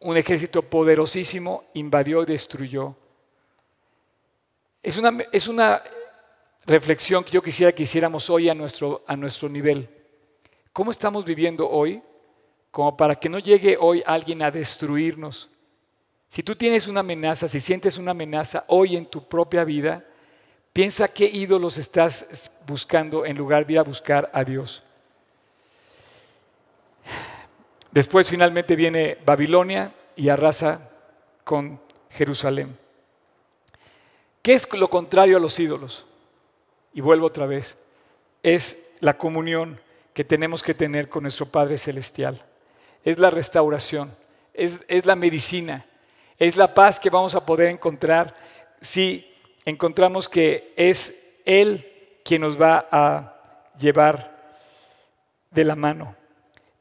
[0.00, 2.94] un ejército poderosísimo invadió y destruyó.
[4.82, 5.82] Es una, es una
[6.66, 9.88] reflexión que yo quisiera que hiciéramos hoy a nuestro, a nuestro nivel.
[10.72, 12.02] ¿Cómo estamos viviendo hoy?
[12.70, 15.48] Como para que no llegue hoy alguien a destruirnos.
[16.28, 20.04] Si tú tienes una amenaza, si sientes una amenaza hoy en tu propia vida,
[20.72, 24.83] piensa qué ídolos estás buscando en lugar de ir a buscar a Dios.
[27.94, 30.90] Después finalmente viene Babilonia y arrasa
[31.44, 31.80] con
[32.10, 32.76] Jerusalén.
[34.42, 36.04] ¿Qué es lo contrario a los ídolos?
[36.92, 37.78] Y vuelvo otra vez.
[38.42, 39.80] Es la comunión
[40.12, 42.42] que tenemos que tener con nuestro Padre Celestial.
[43.04, 44.12] Es la restauración,
[44.54, 45.84] es, es la medicina,
[46.36, 48.34] es la paz que vamos a poder encontrar
[48.80, 49.32] si
[49.64, 53.36] encontramos que es Él quien nos va a
[53.78, 54.58] llevar
[55.52, 56.16] de la mano.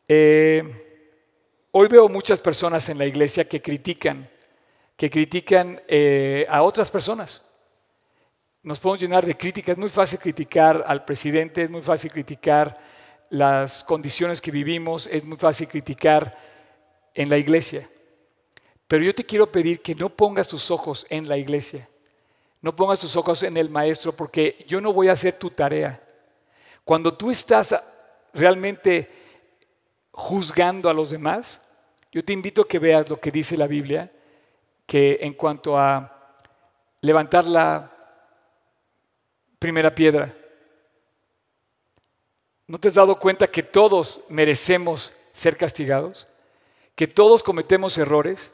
[0.07, 0.82] Eh,
[1.75, 4.29] Hoy veo muchas personas en la iglesia que critican,
[4.95, 7.41] que critican eh, a otras personas.
[8.61, 9.73] Nos podemos llenar de críticas.
[9.73, 12.79] Es muy fácil criticar al presidente, es muy fácil criticar
[13.31, 16.37] las condiciones que vivimos, es muy fácil criticar
[17.15, 17.89] en la iglesia.
[18.87, 21.89] Pero yo te quiero pedir que no pongas tus ojos en la iglesia,
[22.61, 25.99] no pongas tus ojos en el maestro, porque yo no voy a hacer tu tarea.
[26.85, 27.75] Cuando tú estás
[28.31, 29.09] realmente
[30.11, 31.62] juzgando a los demás,
[32.13, 34.11] yo te invito a que veas lo que dice la Biblia,
[34.85, 36.37] que en cuanto a
[37.01, 37.91] levantar la
[39.57, 40.31] primera piedra,
[42.67, 46.27] ¿no te has dado cuenta que todos merecemos ser castigados?
[46.93, 48.51] ¿Que todos cometemos errores?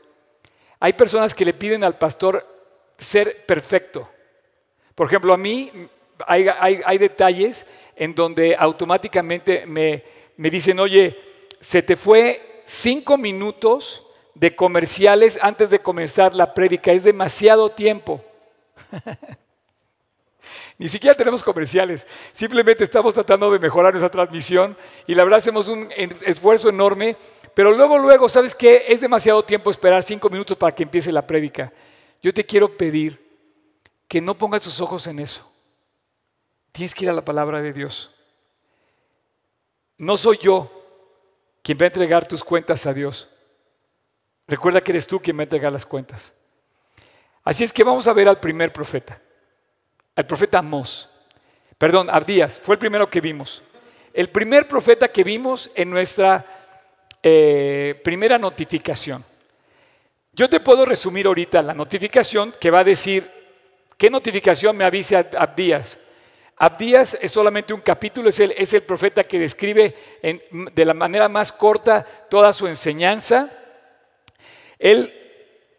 [0.79, 2.47] Hay personas que le piden al pastor
[2.97, 4.09] ser perfecto.
[4.95, 5.69] Por ejemplo, a mí
[6.25, 7.67] hay, detalles
[7.97, 10.01] en donde automáticamente me,
[10.37, 11.19] me dicen, oye,
[11.59, 14.05] se te fue cinco minutos
[14.35, 16.91] de comerciales antes de comenzar la prédica.
[16.91, 18.23] Es demasiado tiempo.
[20.77, 22.07] Ni siquiera tenemos comerciales.
[22.31, 24.77] Simplemente estamos tratando de mejorar nuestra transmisión
[25.07, 25.89] y la verdad hacemos un
[26.25, 27.17] esfuerzo enorme.
[27.55, 28.85] Pero luego, luego, ¿sabes qué?
[28.87, 31.73] Es demasiado tiempo esperar cinco minutos para que empiece la prédica.
[32.21, 33.19] Yo te quiero pedir
[34.07, 35.51] que no pongas tus ojos en eso.
[36.71, 38.13] Tienes que ir a la palabra de Dios.
[39.97, 40.78] No soy yo
[41.69, 43.29] quien va a entregar tus cuentas a Dios.
[44.47, 46.33] Recuerda que eres tú quien va a entregar las cuentas.
[47.43, 49.21] Así es que vamos a ver al primer profeta,
[50.15, 51.11] al profeta Amós.
[51.77, 53.61] Perdón, Abdías, fue el primero que vimos.
[54.15, 56.43] El primer profeta que vimos en nuestra
[57.21, 59.23] eh, primera notificación.
[60.33, 63.29] Yo te puedo resumir ahorita la notificación que va a decir,
[63.95, 65.99] ¿qué notificación me avisa Abdías?
[66.61, 69.95] Abdías es solamente un capítulo, es el, profeta que describe
[70.51, 73.49] de la manera más corta toda su enseñanza.
[74.77, 75.13] Él,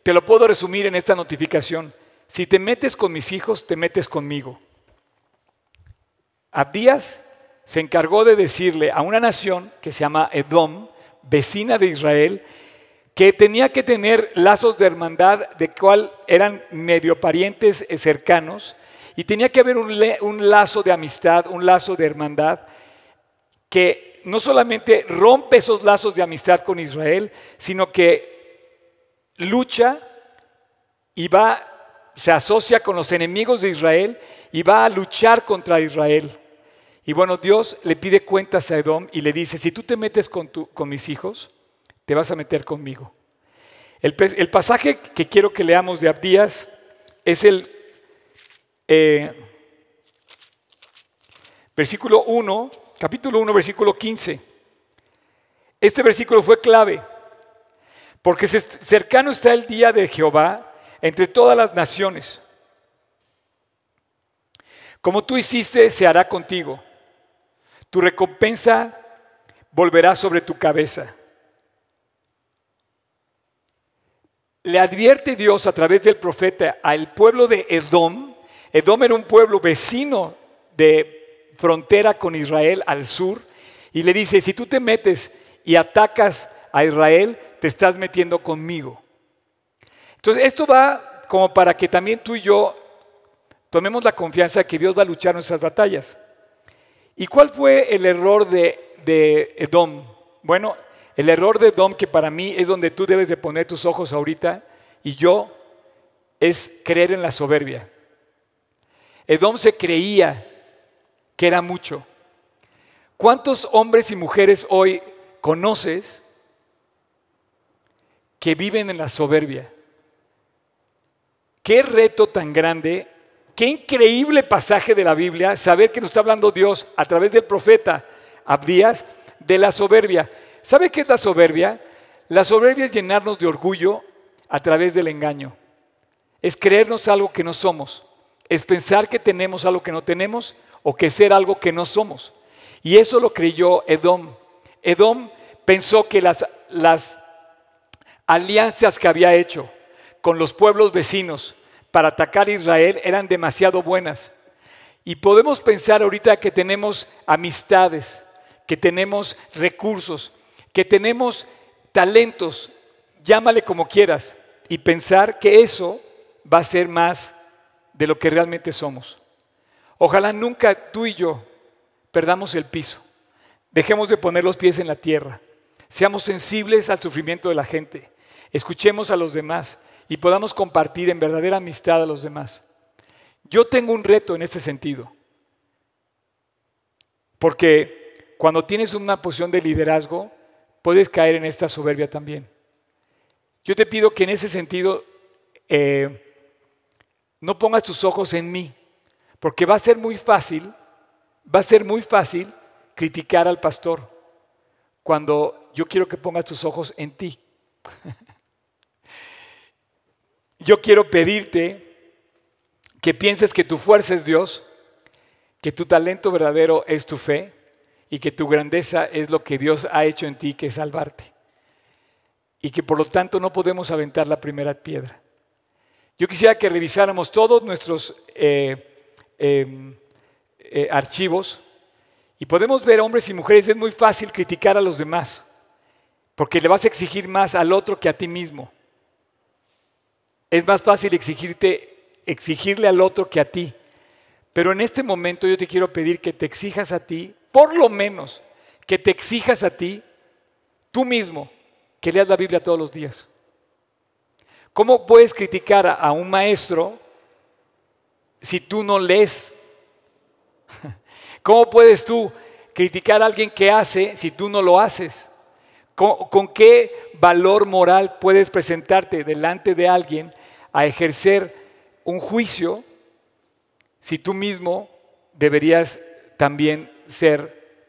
[0.02, 1.92] te lo puedo resumir en esta notificación,
[2.28, 4.58] si te metes con mis hijos, te metes conmigo.
[6.50, 7.30] Abdías
[7.64, 10.88] se encargó de decirle a una nación que se llama Edom,
[11.22, 12.42] vecina de Israel,
[13.14, 18.76] que tenía que tener lazos de hermandad de cual eran medio parientes cercanos,
[19.16, 22.60] y tenía que haber un, lazo de amistad, un lazo de hermandad,
[23.68, 29.98] que no solamente rompe esos lazos de amistad con Israel, sino que lucha
[31.14, 31.64] y va,
[32.14, 34.18] se asocia con los enemigos de Israel
[34.52, 36.30] y va a luchar contra Israel.
[37.04, 40.28] Y bueno, Dios le pide cuentas a Edom y le dice, si tú te metes
[40.28, 41.50] con, con mis hijos,
[42.04, 43.14] te vas a meter conmigo.
[44.00, 46.68] El, el pasaje que quiero que leamos de Abdías
[47.24, 47.66] es el
[48.90, 49.32] eh,
[51.74, 54.38] versículo 1 capítulo 1, versículo 15.
[55.80, 57.02] Este versículo fue clave,
[58.20, 62.46] porque cercano está el día de Jehová entre todas las naciones.
[65.00, 66.82] Como tú hiciste, se hará contigo.
[67.88, 68.94] Tu recompensa
[69.72, 71.16] volverá sobre tu cabeza.
[74.62, 78.29] Le advierte Dios a través del profeta al pueblo de Edom.
[78.72, 80.34] Edom era un pueblo vecino
[80.76, 83.40] de frontera con Israel al sur.
[83.92, 89.02] Y le dice, si tú te metes y atacas a Israel, te estás metiendo conmigo.
[90.16, 92.76] Entonces, esto va como para que también tú y yo
[93.68, 96.18] tomemos la confianza de que Dios va a luchar nuestras batallas.
[97.16, 100.04] ¿Y cuál fue el error de, de Edom?
[100.42, 100.76] Bueno,
[101.16, 104.12] el error de Edom, que para mí es donde tú debes de poner tus ojos
[104.12, 104.62] ahorita,
[105.02, 105.54] y yo,
[106.38, 107.88] es creer en la soberbia.
[109.30, 110.44] Edom se creía
[111.36, 112.04] que era mucho.
[113.16, 115.00] ¿Cuántos hombres y mujeres hoy
[115.40, 116.34] conoces
[118.40, 119.72] que viven en la soberbia?
[121.62, 123.06] Qué reto tan grande,
[123.54, 127.44] qué increíble pasaje de la Biblia saber que nos está hablando Dios a través del
[127.44, 128.04] profeta
[128.44, 129.04] Abdías
[129.38, 130.28] de la soberbia.
[130.60, 131.80] ¿Sabe qué es la soberbia?
[132.30, 134.02] La soberbia es llenarnos de orgullo
[134.48, 135.56] a través del engaño.
[136.42, 138.09] Es creernos algo que no somos.
[138.50, 142.34] Es pensar que tenemos algo que no tenemos o que ser algo que no somos.
[142.82, 144.34] Y eso lo creyó Edom.
[144.82, 145.30] Edom
[145.64, 147.18] pensó que las, las
[148.26, 149.70] alianzas que había hecho
[150.20, 151.54] con los pueblos vecinos
[151.90, 154.32] para atacar a Israel eran demasiado buenas.
[155.04, 158.22] Y podemos pensar ahorita que tenemos amistades,
[158.66, 160.32] que tenemos recursos,
[160.72, 161.46] que tenemos
[161.92, 162.70] talentos,
[163.24, 164.36] llámale como quieras,
[164.68, 166.00] y pensar que eso
[166.52, 167.39] va a ser más
[168.00, 169.18] de lo que realmente somos.
[169.98, 171.44] Ojalá nunca tú y yo
[172.10, 173.04] perdamos el piso,
[173.70, 175.38] dejemos de poner los pies en la tierra,
[175.90, 178.10] seamos sensibles al sufrimiento de la gente,
[178.52, 182.64] escuchemos a los demás y podamos compartir en verdadera amistad a los demás.
[183.44, 185.12] Yo tengo un reto en ese sentido,
[187.38, 190.32] porque cuando tienes una posición de liderazgo,
[190.80, 192.48] puedes caer en esta soberbia también.
[193.62, 195.04] Yo te pido que en ese sentido
[195.68, 196.29] eh,
[197.40, 198.72] no pongas tus ojos en mí,
[199.38, 200.62] porque va a ser muy fácil,
[201.52, 202.46] va a ser muy fácil
[202.94, 204.00] criticar al pastor
[205.02, 207.38] cuando yo quiero que pongas tus ojos en ti.
[210.58, 211.90] yo quiero pedirte
[213.00, 214.62] que pienses que tu fuerza es Dios,
[215.62, 217.52] que tu talento verdadero es tu fe
[218.10, 221.32] y que tu grandeza es lo que Dios ha hecho en ti, que es salvarte.
[222.60, 225.19] Y que por lo tanto no podemos aventar la primera piedra.
[226.20, 228.76] Yo quisiera que revisáramos todos nuestros eh,
[229.38, 229.96] em,
[230.58, 231.60] eh, archivos
[232.38, 235.50] y podemos ver hombres y mujeres, es muy fácil criticar a los demás,
[236.34, 238.70] porque le vas a exigir más al otro que a ti mismo.
[240.50, 243.72] Es más fácil exigirte, exigirle al otro que a ti.
[244.52, 247.88] Pero en este momento yo te quiero pedir que te exijas a ti por lo
[247.88, 248.42] menos
[248.86, 250.02] que te exijas a ti,
[250.90, 251.50] tú mismo,
[251.98, 253.29] que leas la Biblia todos los días.
[254.80, 256.98] ¿Cómo puedes criticar a, un maestro
[258.40, 259.52] si tú no lees?
[261.42, 262.32] ¿Cómo puedes tú
[262.72, 265.30] criticar a alguien que hace si tú no lo haces?
[265.94, 270.34] ¿Con, qué valor moral puedes presentarte delante de alguien
[270.72, 271.54] a ejercer
[272.04, 272.82] un juicio
[273.98, 274.88] si tú mismo
[275.34, 276.00] deberías
[276.38, 277.84] también ser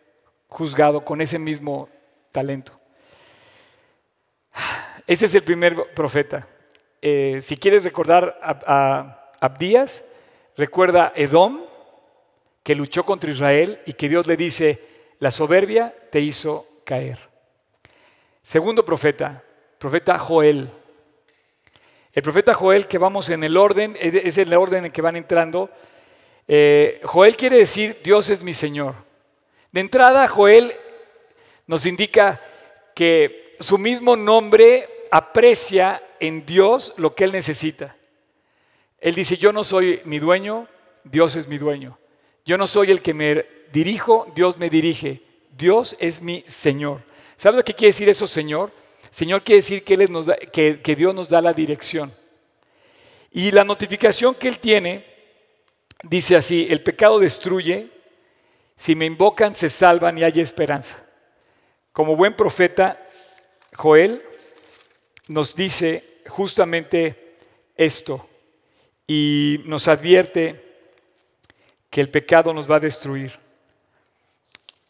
[0.50, 1.88] juzgado con ese mismo
[2.34, 2.78] talento.
[5.08, 6.50] Ese es el primer profeta.
[7.04, 10.16] Eh, si quieres recordar a, Abdías,
[10.56, 11.62] recuerda Edom,
[12.62, 14.80] que luchó contra Israel y que Dios le dice,
[15.18, 17.18] la soberbia te hizo caer.
[18.44, 19.44] Segundo profeta,
[19.80, 20.70] profeta Joel.
[22.14, 25.72] El profeta Joel, que vamos en el orden, es el orden en que van entrando.
[26.48, 28.94] Eh, Joel quiere decir, Dios es mi Señor.
[29.72, 30.76] De entrada, Joel
[31.66, 32.40] nos indica
[32.94, 37.96] que su mismo nombre aprecia en Dios lo que él necesita.
[39.00, 40.68] Él dice, yo no soy mi dueño,
[41.04, 41.98] Dios es mi dueño.
[42.46, 45.22] Yo no soy el que me dirijo, Dios me dirige.
[45.52, 47.02] Dios es mi Señor.
[47.36, 48.72] ¿Sabe lo que quiere decir eso, Señor?
[49.12, 52.12] Señor quiere decir que, él nos que, que Dios nos da la dirección.
[53.32, 55.06] Y la notificación que Él tiene
[56.04, 57.90] dice así, el pecado destruye,
[58.76, 61.06] si me invocan, se salvan y hay esperanza.
[61.92, 63.06] Como buen profeta,
[63.76, 64.24] Joel
[65.32, 67.38] nos dice justamente
[67.78, 68.28] esto
[69.08, 70.62] y nos advierte
[71.90, 73.32] que el pecado nos va a destruir.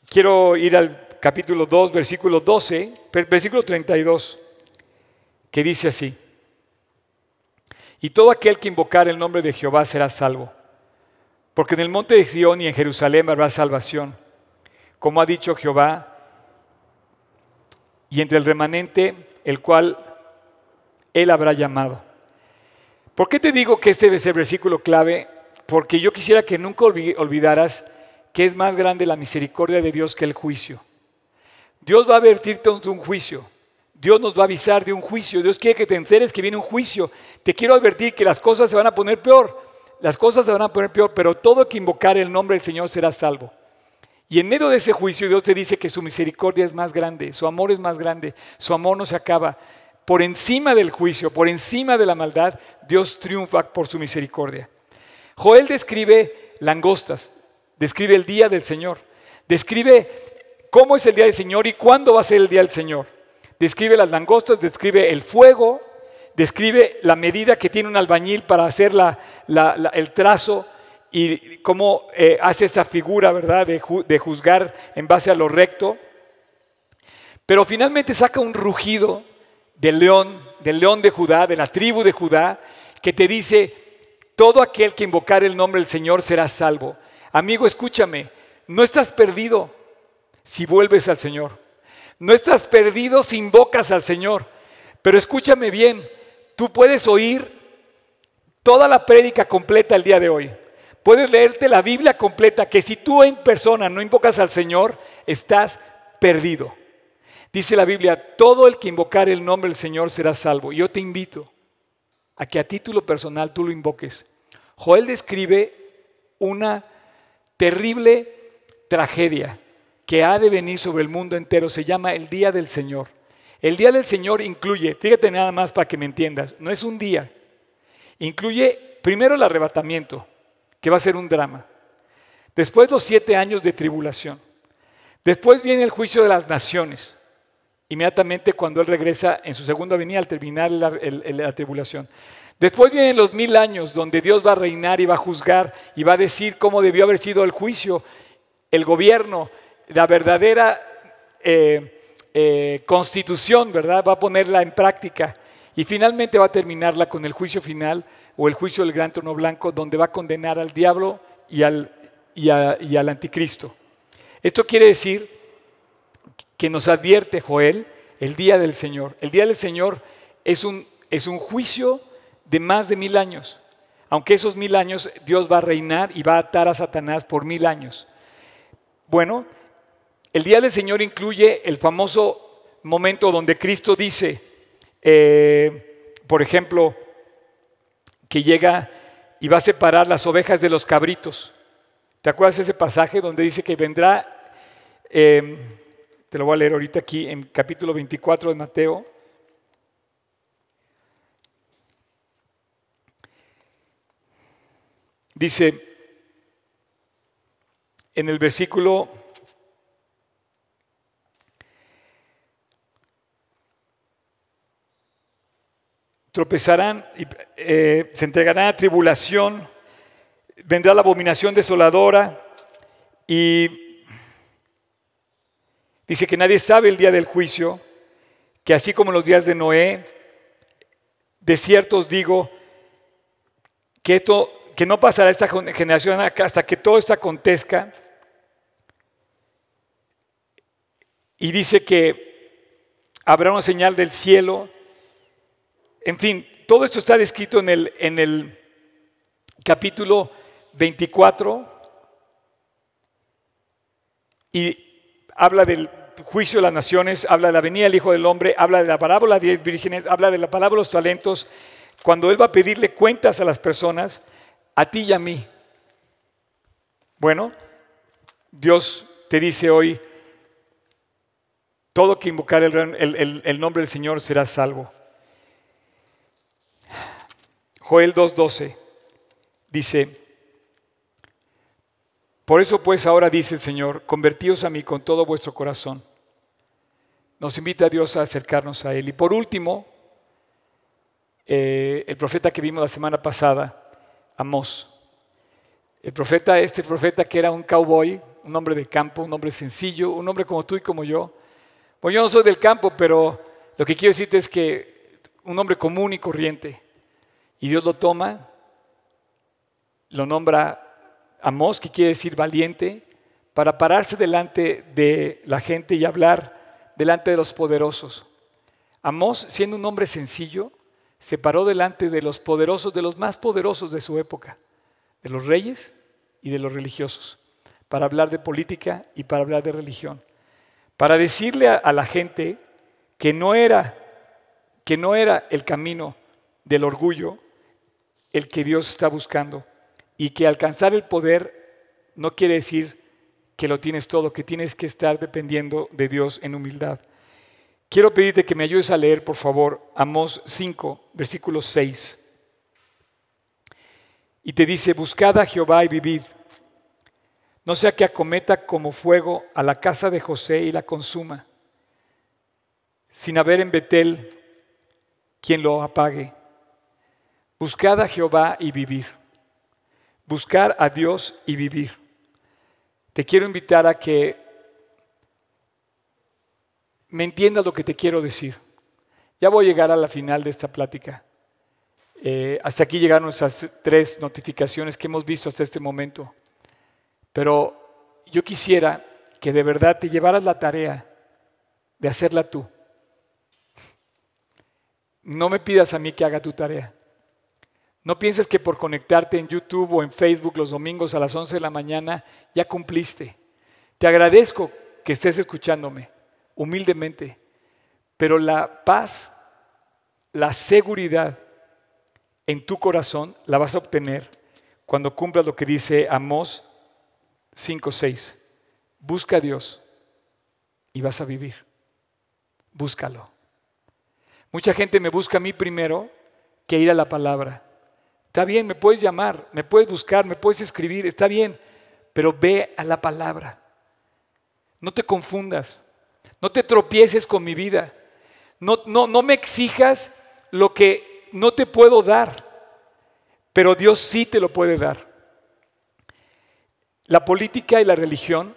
[0.10, 2.92] quiero ir al capítulo 2, versículo 12,
[3.30, 4.40] versículo 32,
[5.52, 6.18] que dice así.
[8.00, 10.52] Y todo aquel que invocar el nombre de Jehová será salvo.
[11.54, 14.16] Porque en el monte de Sión y en Jerusalén habrá salvación,
[14.98, 16.18] como ha dicho Jehová,
[18.10, 20.11] y entre el remanente el cual
[21.14, 22.02] él habrá llamado.
[23.16, 25.28] ¿Por qué te digo que este es el versículo clave?
[25.66, 27.92] Porque yo quisiera que nunca olvidaras
[28.34, 30.80] que es más grande la misericordia de Dios que el juicio.
[31.82, 33.44] Dios va a advertirte de un juicio.
[33.94, 35.42] Dios nos va a avisar de un juicio.
[35.44, 37.12] Dios quiere que te enteres que viene un juicio.
[37.44, 39.62] Te quiero advertir que las cosas se van a poner peor.
[40.00, 42.90] Las cosas se van a poner peor, pero todo que invocar el nombre del Señor
[42.90, 43.54] será salvo.
[44.28, 47.34] Y en medio de ese juicio Dios te dice que su misericordia es más grande,
[47.34, 49.58] su amor es más grande, su amor no se acaba.
[50.06, 54.70] Por encima del juicio, por encima de la maldad, Dios triunfa por su misericordia.
[55.36, 57.44] Joel describe langostas,
[57.78, 59.00] describe el día del Señor,
[59.48, 60.10] describe
[60.70, 63.06] cómo es el día del Señor y cuándo va a ser el día del Señor.
[63.60, 65.82] Describe las langostas, describe el fuego,
[66.36, 68.94] describe la medida que tiene un albañil para hacer
[69.94, 70.66] el trazo
[71.12, 75.98] y cómo eh, hace esa figura, ¿verdad?, de, de juzgar en base a lo recto.
[77.46, 79.24] Pero finalmente saca un rugido
[79.82, 82.60] del león, del león de Judá, de la tribu de Judá,
[83.02, 83.74] que te dice,
[84.36, 86.96] todo aquel que invocar el nombre del Señor será salvo.
[87.32, 88.30] Amigo, escúchame,
[88.68, 89.74] no estás perdido
[90.44, 91.58] si vuelves al Señor.
[92.20, 94.46] No estás perdido si invocas al Señor.
[95.02, 96.08] Pero escúchame bien,
[96.56, 97.52] tú puedes oír
[98.62, 100.52] toda la prédica completa el día de hoy.
[101.02, 105.80] Puedes leerte la Biblia completa, que si tú en persona no invocas al Señor, estás
[106.20, 106.72] perdido.
[107.54, 110.72] Dice la Biblia, todo el que invocar el nombre del Señor será salvo.
[110.72, 111.52] Yo te invito
[112.38, 114.26] a que a título personal tú lo invoques.
[114.76, 115.74] Joel describe
[116.40, 116.84] una
[117.58, 118.54] terrible
[118.88, 119.60] tragedia
[120.06, 121.70] que ha de venir sobre el mundo entero.
[121.70, 123.08] Se llama el Día del Señor.
[123.62, 126.98] El Día del Señor incluye, fíjate nada más para que me entiendas, no es un
[126.98, 127.32] día.
[128.20, 130.26] Incluye primero el arrebatamiento,
[130.80, 131.66] que va a ser un drama.
[132.56, 134.40] Después los siete años de tribulación.
[135.24, 137.16] Después viene el juicio de las naciones.
[137.92, 142.08] Inmediatamente cuando Él regresa en su segunda venida al terminar la, la tribulación.
[142.58, 146.04] Después vienen los mil años donde Dios va a reinar y va a juzgar y
[146.04, 148.02] va a decir cómo debió haber sido el juicio,
[148.70, 149.50] el gobierno,
[149.88, 150.80] la verdadera
[151.44, 152.02] eh,
[152.34, 154.06] eh, constitución, ¿verdad?
[154.08, 155.34] Va a ponerla en práctica
[155.76, 158.06] y finalmente va a terminarla con el juicio final
[158.38, 161.20] o el juicio del gran trono blanco, donde va a condenar al diablo
[161.50, 161.92] y al,
[162.36, 163.76] y, al anticristo.
[164.42, 165.41] Esto quiere decir
[166.62, 167.88] que nos advierte Joel
[168.20, 169.18] el día del Señor.
[169.20, 170.00] El día del Señor
[170.46, 172.00] es un, es un juicio
[172.46, 173.60] de más de mil años.
[174.12, 177.46] Aunque esos mil años Dios va a reinar y va a atar a Satanás por
[177.46, 178.08] mil años.
[179.08, 179.48] Bueno,
[180.34, 184.40] el día del Señor incluye el famoso momento donde Cristo dice,
[185.02, 186.96] eh, por ejemplo,
[188.30, 188.88] que llega
[189.40, 191.54] y va a separar las ovejas de los cabritos.
[192.22, 194.54] ¿Te acuerdas ese pasaje donde dice que vendrá,
[195.10, 195.81] em,
[196.32, 199.06] te lo voy a leer ahorita aquí en capítulo 24 de Mateo,
[205.36, 205.74] dice
[208.16, 209.10] en el versículo
[216.32, 217.28] tropezarán, y,
[217.58, 219.68] eh, se entregarán a tribulación,
[220.64, 222.42] vendrá la abominación desoladora
[223.28, 223.81] y
[226.08, 227.80] dice que nadie sabe el día del juicio,
[228.64, 230.06] que así como los días de Noé,
[231.40, 232.50] de cierto os digo
[234.04, 237.94] que esto que no pasará esta generación hasta que todo esto acontezca.
[241.38, 242.84] Y dice que
[243.26, 244.70] habrá una señal del cielo
[246.04, 248.60] en fin, todo esto está descrito en el, en el
[249.64, 250.32] capítulo
[250.74, 251.82] 24
[254.52, 254.91] y
[255.42, 255.90] habla del
[256.24, 259.00] juicio de las naciones, habla de la venida del Hijo del Hombre, habla de la
[259.00, 261.48] parábola de diez vírgenes, habla de la parábola de los talentos,
[262.04, 264.22] cuando Él va a pedirle cuentas a las personas,
[264.76, 265.44] a ti y a mí.
[267.18, 267.52] Bueno,
[268.52, 270.00] Dios te dice hoy,
[271.92, 274.92] todo que invocar el, el nombre del Señor será salvo.
[277.80, 278.76] Joel 2.12
[279.72, 280.31] dice,
[282.52, 286.04] por eso pues ahora dice el Señor, convertíos a mí con todo vuestro corazón.
[287.40, 289.08] Nos invita Dios a acercarnos a Él.
[289.08, 289.86] Y por último,
[291.46, 293.82] eh, el profeta que vimos la semana pasada,
[294.36, 295.00] Amós.
[296.04, 300.12] El profeta, este profeta que era un cowboy, un hombre de campo, un hombre sencillo,
[300.12, 301.34] un hombre como tú y como yo.
[302.02, 303.40] Bueno, yo no soy del campo, pero
[303.78, 306.82] lo que quiero decirte es que un hombre común y corriente.
[307.62, 308.50] Y Dios lo toma,
[310.10, 310.91] lo nombra
[311.42, 313.04] Amós, que quiere decir valiente,
[313.54, 318.26] para pararse delante de la gente y hablar delante de los poderosos.
[319.02, 320.72] Amós, siendo un hombre sencillo,
[321.20, 324.58] se paró delante de los poderosos, de los más poderosos de su época,
[325.22, 326.04] de los reyes
[326.42, 327.40] y de los religiosos,
[327.90, 330.24] para hablar de política y para hablar de religión,
[330.98, 332.58] para decirle a, la gente
[333.18, 333.98] que no era
[334.84, 336.16] que no era el camino
[336.66, 337.38] del orgullo
[338.34, 339.64] el que Dios está buscando
[340.22, 342.96] y que alcanzar el poder no quiere decir
[343.56, 347.00] que lo tienes todo, que tienes que estar dependiendo de Dios en humildad.
[347.90, 352.24] Quiero pedirte que me ayudes a leer, por favor, Amós 5, versículo 6.
[354.44, 356.22] Y te dice, buscad a Jehová y vivid.
[357.66, 361.48] No sea que acometa como fuego a la casa de José y la consuma,
[363.12, 364.30] sin haber en Betel
[365.42, 366.32] quien lo apague.
[367.58, 369.21] Buscad a Jehová y vivir.
[370.26, 371.92] Buscar a Dios y vivir.
[373.14, 374.38] Te quiero invitar a que
[377.10, 378.56] me entiendas lo que te quiero decir.
[379.40, 381.24] Ya voy a llegar a la final de esta plática.
[382.24, 386.34] Eh, hasta aquí llegaron nuestras tres notificaciones que hemos visto hasta este momento.
[387.34, 389.04] Pero yo quisiera
[389.40, 391.06] que de verdad te llevaras la tarea
[391.98, 392.66] de hacerla tú.
[395.24, 396.94] No me pidas a mí que haga tu tarea.
[398.04, 401.56] No pienses que por conectarte en YouTube o en Facebook los domingos a las 11
[401.56, 402.24] de la mañana
[402.56, 403.36] ya cumpliste.
[403.98, 404.72] Te agradezco
[405.06, 406.10] que estés escuchándome
[406.56, 407.40] humildemente,
[408.18, 409.54] pero la paz,
[410.34, 411.38] la seguridad
[412.48, 414.30] en tu corazón la vas a obtener
[414.86, 416.64] cuando cumplas lo que dice Amós
[417.54, 418.38] 5:6.
[419.00, 419.82] Busca a Dios
[420.94, 421.56] y vas a vivir.
[422.74, 423.30] Búscalo.
[424.52, 426.10] Mucha gente me busca a mí primero
[426.68, 427.64] que ir a la palabra.
[428.32, 431.60] Está bien, me puedes llamar, me puedes buscar, me puedes escribir, está bien,
[432.14, 433.62] pero ve a la palabra.
[434.80, 435.84] No te confundas.
[436.40, 437.94] No te tropieces con mi vida.
[438.58, 440.16] No, no, no me exijas
[440.52, 442.72] lo que no te puedo dar,
[443.52, 445.12] pero Dios sí te lo puede dar.
[447.08, 448.56] La política y la religión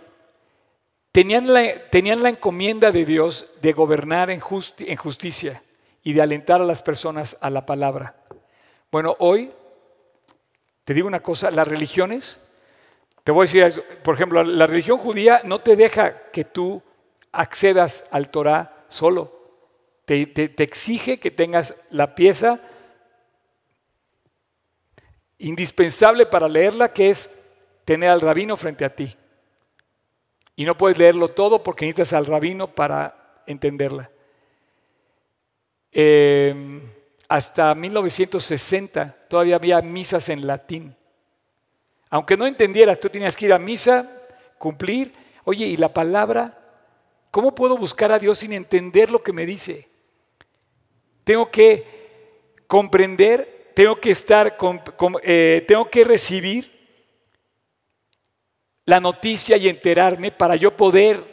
[1.10, 4.40] tenían la, tenían la encomienda de Dios de gobernar en,
[4.78, 5.60] en justicia
[6.04, 8.14] y de alentar a las personas a la palabra.
[8.92, 9.50] Bueno, hoy
[10.84, 12.40] te digo una cosa, las religiones,
[13.24, 16.82] te voy a decir, por ejemplo, la religión judía no te deja que tú
[17.32, 19.32] accedas al Torah solo.
[20.04, 22.60] Te, exige que tengas la pieza
[25.38, 27.50] indispensable para leerla, que es
[27.86, 29.16] tener al rabino frente a ti.
[30.56, 34.10] Y no puedes leerlo todo porque necesitas al rabino para entenderla.
[35.90, 36.82] Em,
[37.34, 40.94] hasta 1960 todavía había misas en latín.
[42.10, 44.10] Aunque no entendieras, tú tenías que ir a misa,
[44.58, 45.12] cumplir.
[45.44, 46.64] Oye, ¿y la palabra
[47.34, 49.88] ¿Cómo puedo buscar a Dios sin entender lo que me dice?
[51.24, 54.56] Tengo que comprender, tengo que estar,
[55.24, 56.70] eh, tengo que recibir
[58.84, 61.24] la noticia y enterarme para yo poder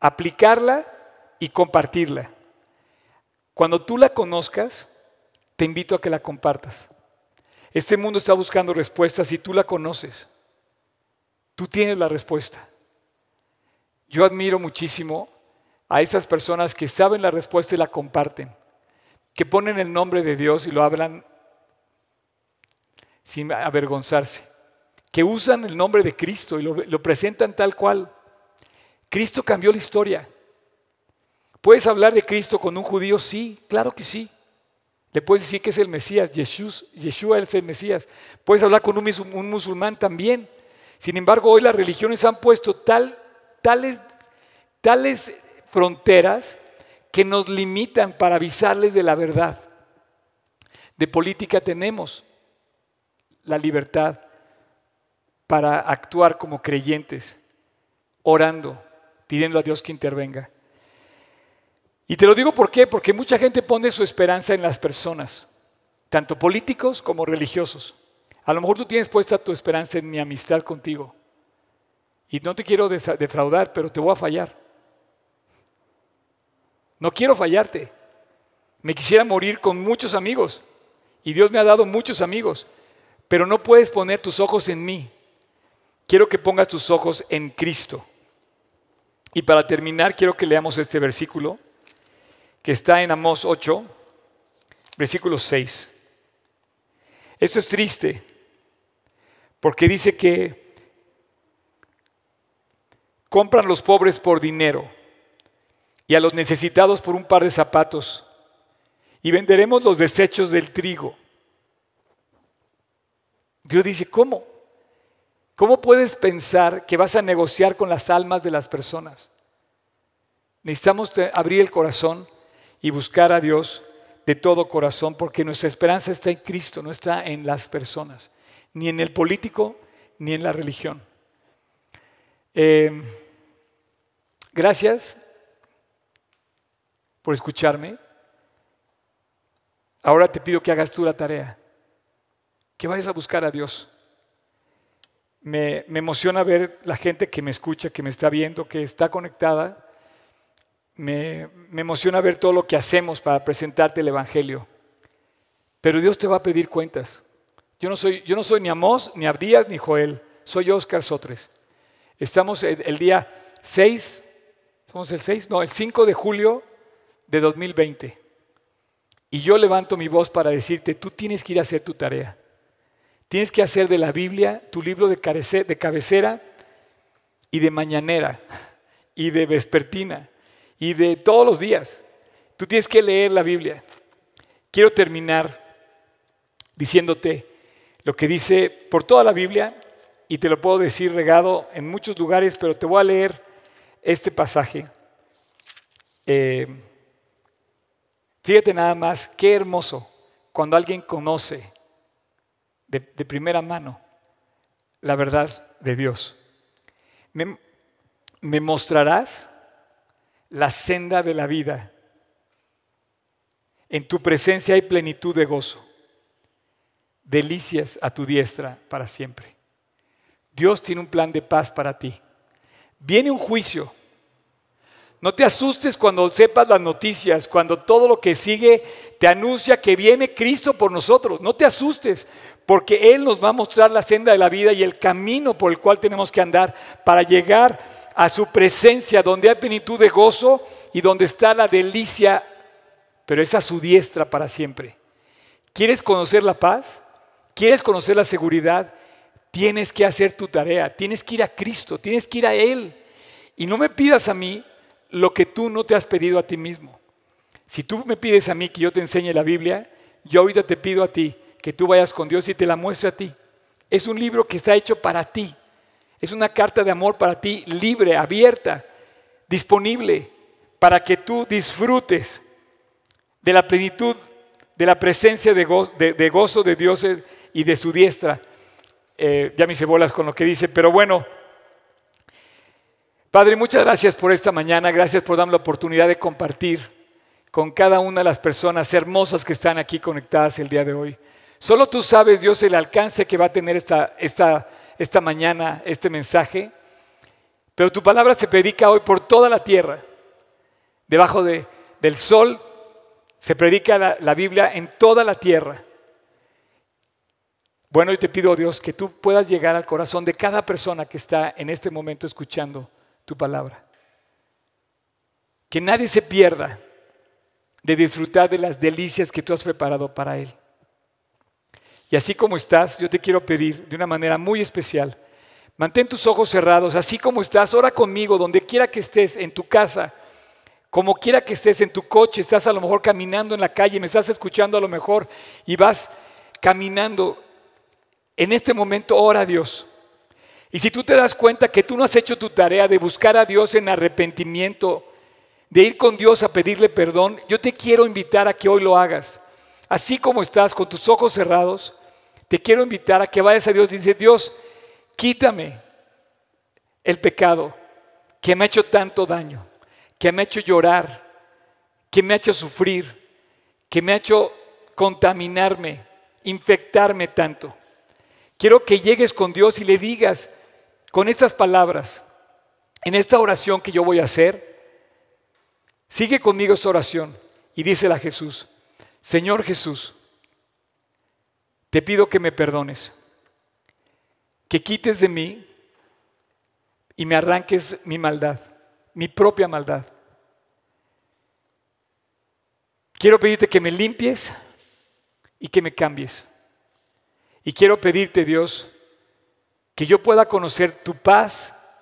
[0.00, 0.86] aplicarla
[1.38, 2.30] y compartirla.
[3.54, 4.89] Cuando tú la conozcas,
[5.60, 6.88] te invito a que la compartas.
[7.70, 10.26] Este mundo está buscando respuestas y tú la conoces.
[11.54, 12.66] Tú tienes la respuesta.
[14.08, 15.28] Yo admiro muchísimo
[15.86, 18.50] a esas personas que saben la respuesta y la comparten,
[19.34, 21.26] que ponen el nombre de Dios y lo hablan
[23.22, 24.48] sin avergonzarse,
[25.12, 28.10] que usan el nombre de Cristo y lo, presentan tal cual.
[29.10, 30.26] Cristo cambió la historia.
[31.60, 33.18] ¿Puedes hablar de Cristo con un judío?
[33.18, 34.30] Sí, claro que sí.
[35.12, 38.08] Le puedes decir que es el Mesías, Yeshua, es el Mesías.
[38.44, 40.48] Puedes hablar con un musulmán también.
[40.98, 43.16] Sin embargo, hoy las religiones han puesto tal
[43.62, 44.00] tales,
[44.80, 45.34] tales
[45.70, 46.66] fronteras
[47.10, 49.60] que nos limitan para avisarles de la verdad.
[50.96, 52.24] De política tenemos
[53.44, 54.20] la libertad
[55.46, 57.40] para actuar como creyentes,
[58.22, 58.80] orando,
[59.26, 60.50] pidiendo a Dios que intervenga.
[62.10, 65.46] Y te lo digo por qué, porque mucha gente pone su esperanza en las personas,
[66.08, 67.94] tanto políticos como religiosos.
[68.42, 71.14] A lo mejor tú tienes puesta tu esperanza en mi amistad contigo.
[72.28, 74.58] Y no te quiero defraudar, pero te voy a fallar.
[76.98, 77.92] No quiero fallarte.
[78.82, 80.64] Me quisiera morir con muchos amigos.
[81.22, 82.66] Y Dios me ha dado muchos amigos.
[83.28, 85.08] Pero no puedes poner tus ojos en mí.
[86.08, 88.04] quiero que pongas tus ojos en Cristo.
[89.32, 91.56] Y para terminar, quiero que leamos este versículo
[92.62, 93.84] que está en Amós 8,
[94.96, 95.96] versículo 6.
[97.38, 98.22] Esto es triste
[99.60, 100.74] porque dice que
[103.28, 104.90] compran los pobres por dinero
[106.06, 108.26] y a los necesitados por un par de zapatos
[109.22, 111.16] y venderemos los desechos del trigo.
[113.62, 114.44] Dios dice, ¿cómo?
[115.54, 119.28] ¿Cómo puedes pensar que vas a negociar con las almas de las personas?
[120.62, 122.26] Necesitamos abrir el corazón
[122.80, 123.82] y buscar a Dios
[124.26, 128.30] de todo corazón, porque nuestra esperanza está en Cristo, no está en las personas,
[128.74, 129.76] ni en el político,
[130.18, 131.02] ni en la religión.
[132.54, 133.04] Em,
[134.52, 135.26] gracias
[137.22, 137.96] por escucharme.
[140.02, 141.58] Ahora te pido que hagas tú la tarea,
[142.76, 143.88] que vayas a buscar a Dios.
[145.42, 149.89] Me, emociona ver la gente que me escucha, que me está viendo, que está conectada.
[151.00, 154.66] Me, emociona ver todo lo que hacemos para presentarte el Evangelio.
[155.80, 157.22] Pero Dios te va a pedir cuentas.
[157.80, 160.20] Yo no soy, yo no soy ni Amós, ni Abdías, ni Joel.
[160.44, 161.48] Soy Oscar Sotres.
[162.18, 163.32] Estamos el, el día
[163.62, 164.42] 6,
[164.92, 165.48] ¿somos el 6?
[165.48, 166.62] No, el 5 de julio
[167.28, 168.18] de 2020.
[169.30, 172.36] Y yo levanto mi voz para decirte, tú tienes que ir a hacer tu tarea.
[173.28, 176.42] Tienes que hacer de la Biblia tu libro de cabecera
[177.50, 178.38] y de mañanera
[179.14, 180.29] y de vespertina
[180.80, 182.02] y de todos los días.
[182.56, 183.84] Tú tienes que leer la Biblia.
[184.72, 185.60] Quiero terminar
[186.74, 187.46] diciéndote
[188.02, 189.78] lo que dice por toda la Biblia
[190.26, 193.44] y te lo puedo decir regado en muchos lugares, pero te voy a leer
[194.02, 194.88] este pasaje.
[196.24, 196.66] Eh,
[198.42, 200.10] fíjate nada más, qué hermoso
[200.52, 201.62] cuando alguien conoce
[202.86, 204.00] de, primera mano
[205.02, 205.50] la verdad
[205.80, 206.36] de Dios.
[207.32, 207.58] Me,
[208.40, 209.59] me mostrarás
[210.50, 211.92] la senda de la vida.
[213.88, 215.84] En tu presencia hay plenitud de gozo,
[217.24, 219.56] delicias a tu diestra para siempre.
[220.52, 222.20] Dios tiene un plan de paz para ti.
[222.98, 223.90] Viene un juicio.
[225.20, 228.82] No te asustes cuando sepas las noticias, cuando todo lo que sigue
[229.18, 231.40] te anuncia que viene Cristo por nosotros.
[231.40, 232.26] No te asustes,
[232.64, 235.72] porque Él nos va a mostrar la senda de la vida y el camino por
[235.72, 236.74] el cual tenemos que andar
[237.04, 237.78] para llegar
[238.20, 240.60] a su presencia, donde hay plenitud de gozo
[240.92, 242.42] y donde está la delicia,
[243.24, 244.94] pero es a su diestra para siempre.
[245.72, 247.02] ¿Quieres conocer la paz?
[247.54, 248.92] ¿Quieres conocer la seguridad?
[249.50, 252.94] Tienes que hacer tu tarea, tienes que ir a Cristo, tienes que ir a Él.
[253.56, 254.62] Y no me pidas a mí
[255.08, 257.00] lo que tú no te has pedido a ti mismo.
[257.66, 259.90] Si tú me pides a mí que yo te enseñe la Biblia,
[260.24, 263.08] yo ahorita te pido a ti que tú vayas con Dios y te la muestre
[263.08, 263.32] a ti.
[263.88, 265.54] Es un libro que está hecho para ti.
[266.20, 268.84] Es una carta de amor para ti, libre, abierta,
[269.48, 270.30] disponible,
[270.78, 272.42] para que tú disfrutes
[273.40, 274.14] de la plenitud,
[274.76, 277.06] de la presencia de, gozo de, Dios
[277.54, 278.38] y de su diestra.
[279.16, 281.26] Eh, ya me hice bolas con lo que dice, pero bueno.
[283.30, 286.80] Padre, muchas gracias por esta mañana, gracias por darme la oportunidad de compartir
[287.50, 291.16] con cada una de las personas hermosas que están aquí conectadas el día de hoy.
[291.58, 294.66] Solo tú sabes, Dios, el alcance que va a tener esta, esta,
[295.00, 296.70] esta mañana, este mensaje.
[297.74, 299.98] Pero tu palabra se predica hoy por toda la tierra.
[301.06, 301.64] Debajo de,
[302.02, 302.60] del sol
[303.38, 305.82] se predica la, la Biblia en toda la tierra.
[307.88, 311.16] Bueno, y te pido, Dios, que tú puedas llegar al corazón de cada persona que
[311.16, 312.90] está en este momento escuchando
[313.24, 313.82] tu palabra.
[315.70, 316.78] Que nadie se pierda
[317.82, 320.54] de disfrutar de las delicias que tú has preparado para él.
[322.10, 325.16] Y así como estás, yo te quiero pedir de una manera muy especial,
[325.76, 329.68] mantén tus ojos cerrados, así como estás, ora conmigo, donde quiera que estés, en tu
[329.68, 330.12] casa,
[330.90, 334.00] como quiera que estés, en tu coche, estás a lo mejor caminando en la calle,
[334.00, 335.28] me estás escuchando a lo mejor
[335.64, 336.10] y vas
[336.60, 337.40] caminando.
[338.36, 339.86] En este momento, ora a Dios.
[340.72, 343.36] Y si tú te das cuenta que tú no has hecho tu tarea de buscar
[343.36, 345.04] a Dios en arrepentimiento,
[345.68, 348.96] de ir con Dios a pedirle perdón, yo te quiero invitar a que hoy lo
[348.98, 349.40] hagas.
[349.88, 351.94] Así como estás con tus ojos cerrados,
[352.50, 354.56] te quiero invitar a que vayas a Dios y dices, Dios,
[355.16, 355.80] quítame
[357.04, 357.72] el pecado
[358.40, 359.64] que me ha hecho tanto daño,
[360.18, 361.30] que me ha hecho llorar,
[362.10, 363.06] que me ha hecho sufrir,
[363.88, 364.52] que me ha hecho
[364.96, 366.04] contaminarme,
[366.42, 367.72] infectarme tanto.
[368.58, 370.56] Quiero que llegues con Dios y le digas
[371.12, 372.24] con estas palabras,
[373.04, 374.60] en esta oración que yo voy a hacer,
[376.08, 377.32] sigue conmigo esta oración
[377.76, 378.66] y dísela a Jesús,
[379.20, 380.14] Señor Jesús,
[381.90, 383.12] te pido que me perdones,
[384.68, 385.66] que quites de mí
[387.16, 388.60] y me arranques mi maldad,
[389.14, 390.06] mi propia maldad.
[393.12, 394.56] Quiero pedirte que me limpies
[395.58, 396.48] y que me cambies.
[397.62, 398.92] Y quiero pedirte, Dios,
[399.94, 401.92] que yo pueda conocer tu paz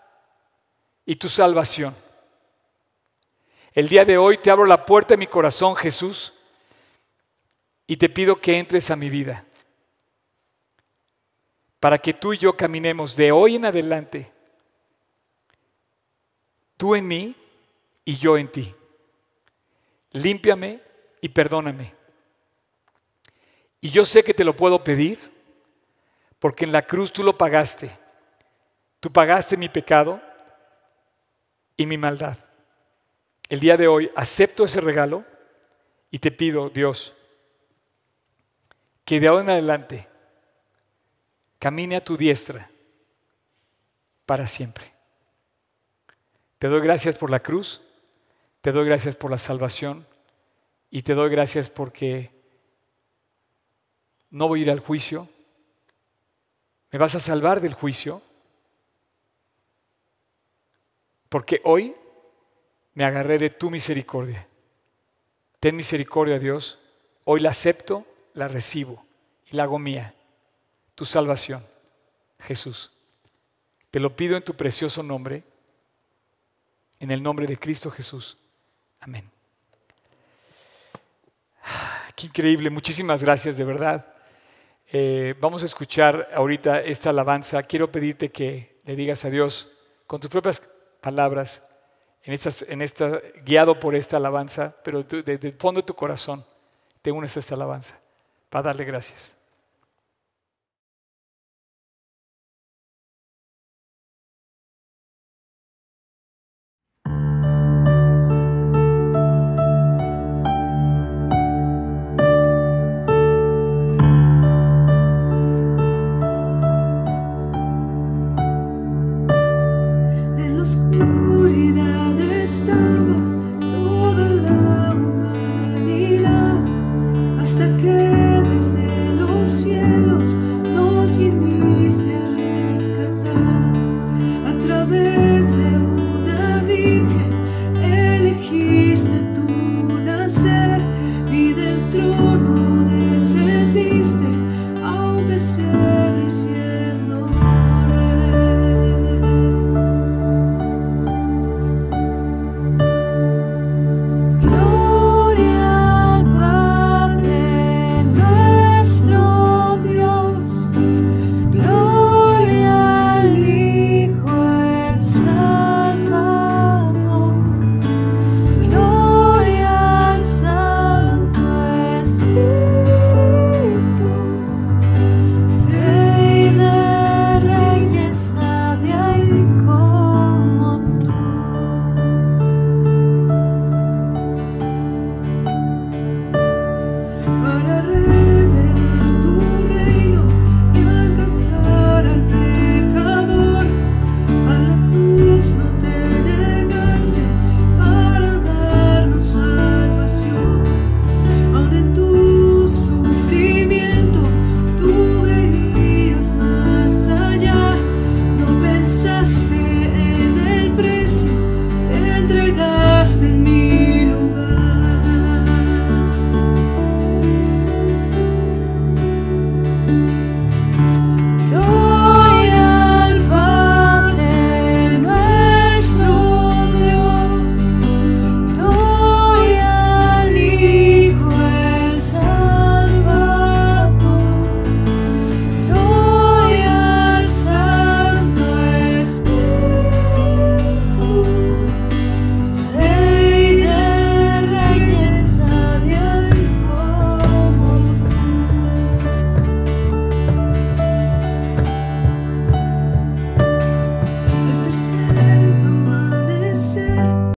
[1.05, 1.97] y tu salvación.
[3.72, 6.34] El día de hoy te abro la puerta de mi corazón, Jesús,
[7.86, 9.45] y te pido que entres a mi vida,
[11.81, 14.33] para que tú y yo caminemos de hoy en adelante,
[16.76, 17.37] tú en mí
[18.05, 18.74] y yo en ti.
[20.12, 20.81] Límpiame
[21.20, 21.95] y perdóname.
[23.81, 25.18] Y yo sé que te lo puedo pedir
[26.39, 27.91] porque en la cruz tú lo pagaste.
[29.01, 30.20] Tú pagaste mi pecado
[31.76, 32.37] y mi maldad.
[33.49, 35.24] El día de hoy acepto ese regalo
[36.11, 37.14] y te pido, Dios,
[39.05, 40.09] que de ahora en adelante
[41.59, 42.68] camine a tu diestra
[44.26, 44.84] para siempre.
[46.59, 47.80] Te doy gracias por la cruz,
[48.61, 50.06] te doy gracias por la salvación
[50.90, 52.30] y te doy gracias porque
[54.30, 55.28] no voy a ir al juicio,
[56.90, 58.22] me vas a salvar del juicio,
[61.28, 61.94] porque hoy
[62.94, 64.46] me agarré de tu misericordia.
[65.61, 66.78] Ten misericordia, Dios,
[67.24, 69.04] hoy la acepto, la recibo
[69.50, 70.14] y la hago mía,
[70.99, 71.64] tu salvación,
[72.40, 72.90] Jesús.
[73.92, 75.44] Te lo pido en tu precioso nombre,
[76.99, 78.36] en el nombre de Cristo Jesús.
[78.99, 79.30] Amén.
[82.16, 84.12] Qué increíble, muchísimas gracias de verdad.
[84.88, 87.62] Eh, vamos a escuchar ahorita esta alabanza.
[87.62, 90.61] Quiero pedirte que le digas a Dios con tus propias
[91.01, 91.68] palabras,
[92.24, 96.44] en esta, guiado por esta alabanza, pero desde el fondo de tu corazón
[97.03, 98.01] te unes a esta alabanza
[98.51, 99.38] para darle gracias.